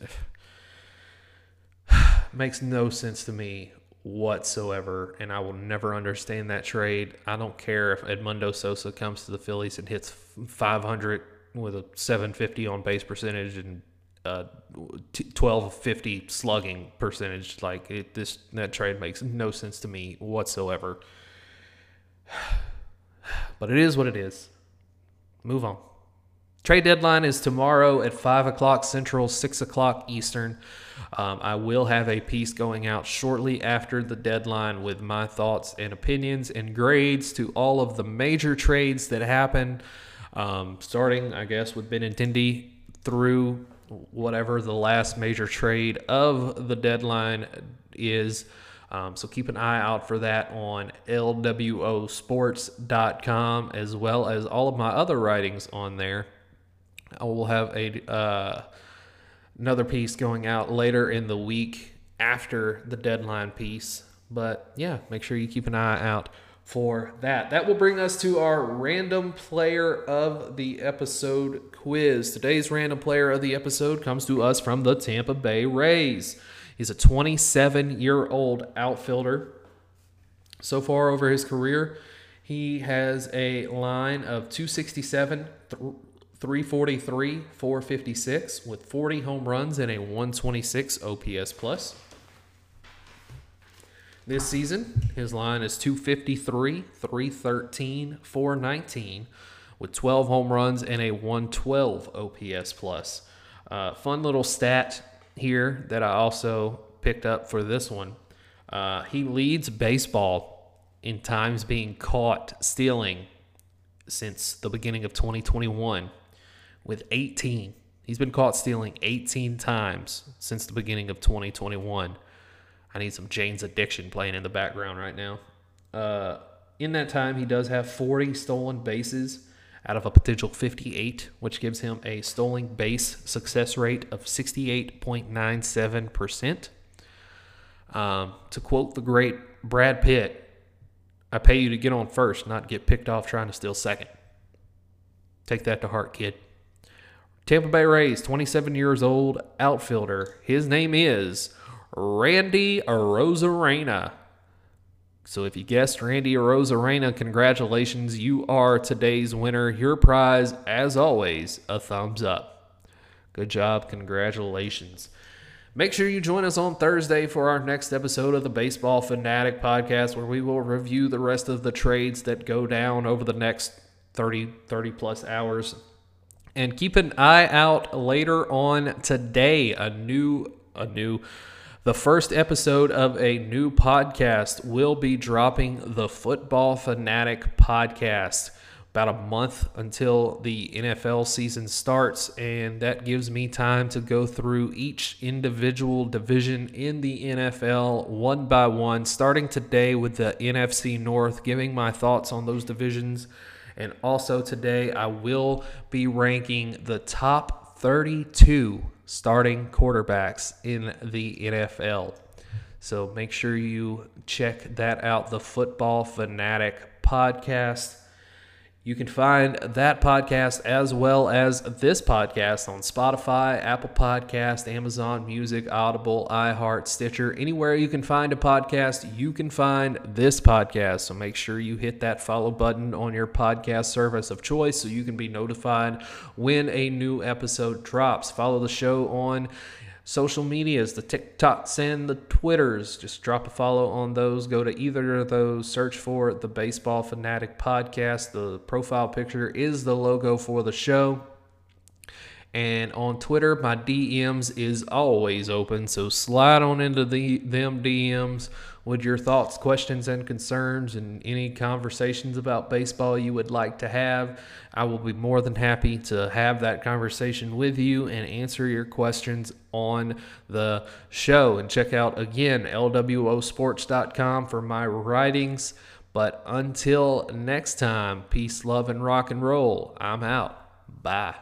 makes 2.33 2.63
no 2.63 2.89
sense 2.89 3.23
to 3.25 3.31
me 3.31 3.71
whatsoever, 4.01 5.15
and 5.19 5.31
I 5.31 5.41
will 5.41 5.53
never 5.53 5.93
understand 5.93 6.49
that 6.49 6.63
trade. 6.63 7.13
I 7.27 7.35
don't 7.35 7.55
care 7.55 7.93
if 7.93 8.01
Edmundo 8.01 8.53
Sosa 8.53 8.91
comes 8.91 9.25
to 9.25 9.31
the 9.31 9.37
Phillies 9.37 9.77
and 9.77 9.87
hits 9.87 10.09
500 10.47 11.21
with 11.55 11.75
a 11.75 11.85
750 11.95 12.67
on 12.67 12.81
base 12.81 13.03
percentage 13.03 13.57
and 13.57 13.81
uh, 14.25 14.45
1250 14.73 16.27
slugging 16.27 16.91
percentage. 16.99 17.61
Like 17.61 17.89
it, 17.89 18.13
this 18.13 18.39
that 18.53 18.73
trade 18.73 18.99
makes 18.99 19.21
no 19.21 19.51
sense 19.51 19.79
to 19.81 19.87
me 19.87 20.17
whatsoever. 20.19 20.99
But 23.57 23.71
it 23.71 23.77
is 23.77 23.97
what 23.97 24.05
it 24.05 24.15
is. 24.15 24.49
move 25.43 25.65
on. 25.65 25.77
Trade 26.65 26.83
deadline 26.83 27.25
is 27.25 27.41
tomorrow 27.41 28.01
at 28.01 28.11
5 28.11 28.47
o'clock 28.47 28.83
Central, 28.83 29.27
6 29.27 29.61
o'clock 29.61 30.05
Eastern. 30.07 30.57
Um, 31.13 31.39
I 31.43 31.53
will 31.53 31.85
have 31.85 32.09
a 32.09 32.19
piece 32.19 32.53
going 32.53 32.87
out 32.87 33.05
shortly 33.05 33.63
after 33.63 34.01
the 34.01 34.15
deadline 34.15 34.81
with 34.81 34.99
my 34.99 35.27
thoughts 35.27 35.75
and 35.77 35.93
opinions 35.93 36.49
and 36.49 36.73
grades 36.73 37.33
to 37.33 37.51
all 37.51 37.81
of 37.81 37.97
the 37.97 38.03
major 38.03 38.55
trades 38.55 39.09
that 39.09 39.21
happen, 39.21 39.81
um, 40.35 40.77
starting, 40.79 41.33
I 41.33 41.45
guess, 41.45 41.75
with 41.75 41.89
Benintendi 41.89 42.69
through 43.03 43.65
whatever 44.11 44.61
the 44.61 44.73
last 44.73 45.17
major 45.17 45.47
trade 45.47 45.97
of 46.09 46.67
the 46.67 46.75
deadline 46.75 47.47
is. 47.93 48.43
Um, 48.91 49.15
so 49.15 49.27
keep 49.27 49.49
an 49.49 49.57
eye 49.57 49.81
out 49.81 50.07
for 50.07 50.19
that 50.19 50.51
on 50.51 50.91
lwosports.com 51.07 53.71
as 53.73 53.95
well 53.95 54.27
as 54.27 54.45
all 54.45 54.67
of 54.67 54.77
my 54.77 54.89
other 54.89 55.19
writings 55.19 55.67
on 55.73 55.97
there. 55.97 56.27
I 57.17 57.23
will 57.23 57.45
have 57.45 57.75
a 57.75 58.11
uh, 58.11 58.63
another 59.57 59.85
piece 59.85 60.15
going 60.15 60.45
out 60.45 60.71
later 60.71 61.09
in 61.09 61.25
the 61.27 61.37
week 61.37 61.95
after 62.19 62.83
the 62.85 62.97
deadline 62.97 63.51
piece. 63.51 64.03
But 64.29 64.71
yeah, 64.75 64.99
make 65.09 65.23
sure 65.23 65.37
you 65.37 65.47
keep 65.47 65.67
an 65.67 65.75
eye 65.75 66.01
out 66.01 66.29
for 66.65 67.13
that. 67.21 67.51
That 67.51 67.67
will 67.67 67.75
bring 67.75 67.99
us 67.99 68.19
to 68.21 68.39
our 68.39 68.61
random 68.61 69.33
player 69.33 70.03
of 70.03 70.57
the 70.57 70.81
episode 70.81 71.71
quiz. 71.71 72.31
Today's 72.31 72.71
random 72.71 72.97
player 72.97 73.31
of 73.31 73.41
the 73.41 73.53
episode 73.53 74.01
comes 74.03 74.25
to 74.25 74.41
us 74.41 74.59
from 74.59 74.81
the 74.81 74.95
Tampa 74.95 75.35
Bay 75.35 75.65
Rays. 75.65 76.41
He's 76.75 76.89
a 76.89 76.95
27 76.95 78.01
year 78.01 78.25
old 78.25 78.67
outfielder. 78.75 79.53
So 80.59 80.81
far 80.81 81.09
over 81.09 81.29
his 81.29 81.45
career, 81.45 81.99
he 82.41 82.79
has 82.79 83.29
a 83.31 83.67
line 83.67 84.23
of 84.23 84.49
267, 84.49 85.45
343, 85.69 87.43
456 87.51 88.65
with 88.65 88.85
40 88.87 89.21
home 89.21 89.47
runs 89.47 89.77
and 89.77 89.91
a 89.91 89.99
126 89.99 91.03
OPS 91.03 91.53
plus. 91.53 91.95
This 94.27 94.47
season, 94.47 95.11
his 95.15 95.35
line 95.35 95.61
is 95.61 95.77
253, 95.77 96.85
313, 96.93 98.17
419 98.23 99.27
with 99.77 99.91
12 99.91 100.27
home 100.27 100.51
runs 100.51 100.81
and 100.81 100.99
a 100.99 101.11
112 101.11 102.09
OPS 102.15 102.73
plus. 102.73 103.21
Uh, 103.69 103.93
fun 103.93 104.23
little 104.23 104.43
stat 104.43 105.03
here 105.35 105.85
that 105.89 106.01
I 106.01 106.13
also 106.13 106.79
picked 107.01 107.27
up 107.27 107.51
for 107.51 107.61
this 107.61 107.91
one. 107.91 108.15
Uh, 108.67 109.03
he 109.03 109.23
leads 109.23 109.69
baseball 109.69 110.73
in 111.03 111.19
times 111.19 111.63
being 111.63 111.93
caught 111.93 112.65
stealing 112.65 113.27
since 114.07 114.53
the 114.53 114.71
beginning 114.71 115.05
of 115.05 115.13
2021 115.13 116.09
with 116.83 117.03
18. 117.11 117.75
He's 118.07 118.17
been 118.17 118.31
caught 118.31 118.55
stealing 118.55 118.97
18 119.03 119.57
times 119.59 120.23
since 120.39 120.65
the 120.65 120.73
beginning 120.73 121.11
of 121.11 121.19
2021. 121.19 122.17
I 122.95 122.99
need 122.99 123.13
some 123.13 123.27
Jane's 123.27 123.61
Addiction 123.61 124.09
playing 124.09 124.35
in 124.35 124.43
the 124.43 124.49
background 124.49 124.97
right 124.97 125.15
now. 125.15 125.39
Uh, 125.93 126.37
in 126.79 126.93
that 126.93 127.09
time, 127.09 127.35
he 127.35 127.43
does 127.43 127.67
have 127.67 127.91
40 127.91 128.33
stolen 128.33 128.79
bases 128.79 129.45
out 129.85 129.97
of 129.97 130.05
a 130.05 130.11
potential 130.11 130.47
58, 130.47 131.29
which 131.41 131.59
gives 131.59 131.81
him 131.81 131.99
a 132.05 132.21
stolen 132.21 132.67
base 132.67 133.17
success 133.25 133.77
rate 133.77 134.05
of 134.11 134.23
68.97%. 134.23 136.69
Um, 137.93 138.31
to 138.49 138.61
quote 138.61 138.95
the 138.95 139.01
great 139.01 139.35
Brad 139.61 140.01
Pitt, 140.01 140.41
I 141.33 141.37
pay 141.37 141.59
you 141.59 141.67
to 141.69 141.77
get 141.77 141.91
on 141.91 142.07
first, 142.07 142.47
not 142.47 142.69
get 142.69 142.87
picked 142.87 143.09
off 143.09 143.27
trying 143.27 143.47
to 143.47 143.53
steal 143.53 143.73
second. 143.73 144.07
Take 145.45 145.65
that 145.65 145.81
to 145.81 145.89
heart, 145.89 146.13
kid. 146.13 146.35
Tampa 147.45 147.67
Bay 147.67 147.83
Rays, 147.83 148.21
27 148.21 148.73
years 148.73 149.03
old, 149.03 149.41
outfielder. 149.59 150.39
His 150.43 150.65
name 150.67 150.93
is 150.95 151.53
Randy 151.95 152.81
Arozarena. 152.81 154.11
So 155.23 155.43
if 155.45 155.57
you 155.57 155.63
guessed 155.63 156.01
Randy 156.01 156.35
Arozarena, 156.35 157.15
congratulations. 157.15 158.19
You 158.19 158.45
are 158.47 158.77
today's 158.77 159.33
winner. 159.33 159.69
Your 159.69 159.95
prize, 159.95 160.53
as 160.67 160.95
always, 160.95 161.61
a 161.67 161.79
thumbs 161.79 162.21
up. 162.21 162.83
Good 163.33 163.49
job. 163.49 163.89
Congratulations. 163.89 165.09
Make 165.73 165.93
sure 165.93 166.07
you 166.07 166.21
join 166.21 166.45
us 166.45 166.57
on 166.57 166.75
Thursday 166.75 167.27
for 167.27 167.49
our 167.49 167.59
next 167.59 167.91
episode 167.91 168.35
of 168.35 168.43
the 168.43 168.49
Baseball 168.49 169.01
Fanatic 169.01 169.61
podcast, 169.61 170.15
where 170.15 170.25
we 170.25 170.41
will 170.41 170.61
review 170.61 171.09
the 171.09 171.19
rest 171.19 171.49
of 171.49 171.63
the 171.63 171.71
trades 171.71 172.23
that 172.23 172.45
go 172.45 172.67
down 172.67 173.05
over 173.05 173.23
the 173.23 173.33
next 173.33 173.73
30, 174.13 174.53
30 174.67 174.91
plus 174.91 175.25
hours 175.25 175.75
and 176.55 176.77
keep 176.77 176.95
an 176.95 177.13
eye 177.17 177.47
out 177.47 177.97
later 177.97 178.49
on 178.51 178.99
today. 179.01 179.73
A 179.73 179.89
new, 179.89 180.53
a 180.75 180.85
new, 180.85 181.19
the 181.85 181.93
first 181.93 182.33
episode 182.33 182.89
of 182.89 183.15
a 183.21 183.37
new 183.37 183.69
podcast 183.69 184.65
will 184.65 184.95
be 184.95 185.15
dropping 185.15 185.93
the 185.93 186.09
Football 186.09 186.75
Fanatic 186.75 187.55
podcast. 187.57 188.49
About 188.89 189.09
a 189.09 189.13
month 189.13 189.69
until 189.75 190.39
the 190.39 190.71
NFL 190.73 191.27
season 191.27 191.67
starts, 191.67 192.29
and 192.37 192.79
that 192.79 193.05
gives 193.05 193.29
me 193.29 193.47
time 193.47 193.87
to 193.89 193.99
go 193.99 194.25
through 194.25 194.73
each 194.73 195.17
individual 195.21 196.05
division 196.05 196.69
in 196.69 197.01
the 197.01 197.25
NFL 197.25 198.07
one 198.07 198.47
by 198.47 198.65
one, 198.65 199.05
starting 199.05 199.47
today 199.47 199.93
with 199.93 200.15
the 200.15 200.35
NFC 200.39 200.99
North, 200.99 201.43
giving 201.43 201.75
my 201.75 201.91
thoughts 201.91 202.31
on 202.31 202.47
those 202.47 202.63
divisions 202.63 203.27
and 203.77 203.93
also 204.01 204.41
today, 204.41 204.91
I 204.91 205.07
will 205.07 205.63
be 205.89 206.07
ranking 206.07 206.77
the 206.83 206.99
top 206.99 207.77
32 207.77 208.81
starting 209.05 209.67
quarterbacks 209.69 210.53
in 210.63 210.93
the 211.01 211.35
NFL. 211.35 212.15
So 212.79 213.11
make 213.15 213.31
sure 213.31 213.55
you 213.55 214.09
check 214.25 214.75
that 214.75 215.03
out, 215.03 215.29
the 215.29 215.39
Football 215.39 216.03
Fanatic 216.03 217.01
podcast. 217.01 217.95
You 218.85 218.93
can 218.93 219.07
find 219.07 219.55
that 219.63 219.99
podcast 219.99 220.63
as 220.63 220.93
well 220.93 221.27
as 221.27 221.61
this 221.61 222.03
podcast 222.03 222.69
on 222.69 222.81
Spotify, 222.81 223.59
Apple 223.59 223.89
Podcast, 223.89 224.71
Amazon 224.71 225.25
Music, 225.25 225.67
Audible, 225.71 226.27
iHeart, 226.29 226.87
Stitcher. 226.87 227.33
Anywhere 227.33 227.73
you 227.73 227.87
can 227.87 228.03
find 228.03 228.31
a 228.31 228.35
podcast, 228.35 229.17
you 229.17 229.33
can 229.33 229.49
find 229.49 229.97
this 230.05 230.39
podcast. 230.39 230.99
So 230.99 231.15
make 231.15 231.35
sure 231.35 231.59
you 231.59 231.77
hit 231.77 232.01
that 232.01 232.21
follow 232.21 232.51
button 232.51 232.93
on 232.93 233.15
your 233.15 233.25
podcast 233.25 233.85
service 233.85 234.29
of 234.29 234.43
choice 234.43 234.79
so 234.79 234.87
you 234.87 235.03
can 235.03 235.17
be 235.17 235.29
notified 235.29 236.03
when 236.35 236.69
a 236.69 236.91
new 236.91 237.23
episode 237.23 237.83
drops. 237.83 238.29
Follow 238.29 238.59
the 238.59 238.69
show 238.69 239.07
on 239.07 239.47
social 240.05 240.43
medias, 240.43 240.93
the 240.93 241.01
TikToks 241.01 241.79
and 241.79 242.07
the 242.07 242.15
Twitters. 242.15 242.95
Just 242.95 243.23
drop 243.23 243.47
a 243.47 243.49
follow 243.49 243.89
on 243.89 244.13
those. 244.13 244.47
Go 244.47 244.63
to 244.63 244.79
either 244.79 245.15
of 245.17 245.29
those, 245.29 245.69
search 245.69 245.97
for 245.97 246.33
the 246.33 246.47
Baseball 246.47 247.03
Fanatic 247.03 247.57
Podcast. 247.57 248.31
The 248.31 248.59
profile 248.59 249.09
picture 249.09 249.49
is 249.49 249.83
the 249.83 249.95
logo 249.95 250.37
for 250.37 250.63
the 250.63 250.71
show. 250.71 251.23
And 252.55 252.93
on 252.93 253.19
Twitter, 253.19 253.53
my 253.57 253.75
DMs 253.75 254.57
is 254.57 254.83
always 254.83 255.49
open, 255.49 255.87
so 255.87 256.07
slide 256.07 256.61
on 256.61 256.79
into 256.79 257.03
the 257.03 257.39
them 257.39 257.83
DMs 257.83 258.47
with 258.85 259.03
your 259.03 259.17
thoughts, 259.17 259.57
questions, 259.57 260.07
and 260.07 260.25
concerns, 260.25 260.95
and 260.95 261.21
any 261.25 261.49
conversations 261.49 262.37
about 262.37 262.69
baseball 262.69 263.19
you 263.19 263.33
would 263.33 263.51
like 263.51 263.79
to 263.79 263.89
have. 263.89 264.39
I 264.73 264.85
will 264.85 264.99
be 264.99 265.11
more 265.11 265.41
than 265.41 265.55
happy 265.55 265.97
to 265.97 266.29
have 266.29 266.61
that 266.61 266.81
conversation 266.81 267.57
with 267.57 267.77
you 267.77 268.07
and 268.07 268.25
answer 268.25 268.67
your 268.67 268.85
questions 268.85 269.51
on 269.73 270.15
the 270.47 270.87
show. 271.09 271.57
And 271.57 271.69
check 271.69 271.91
out 271.91 272.17
again 272.17 272.63
lwosports.com 272.63 274.47
for 274.47 274.61
my 274.61 274.87
writings. 274.87 275.73
But 276.13 276.41
until 276.45 277.29
next 277.33 277.79
time, 277.79 278.23
peace, 278.29 278.63
love, 278.63 278.87
and 278.87 279.03
rock 279.03 279.29
and 279.29 279.43
roll. 279.43 279.97
I'm 279.99 280.23
out. 280.23 280.64
Bye. 281.05 281.35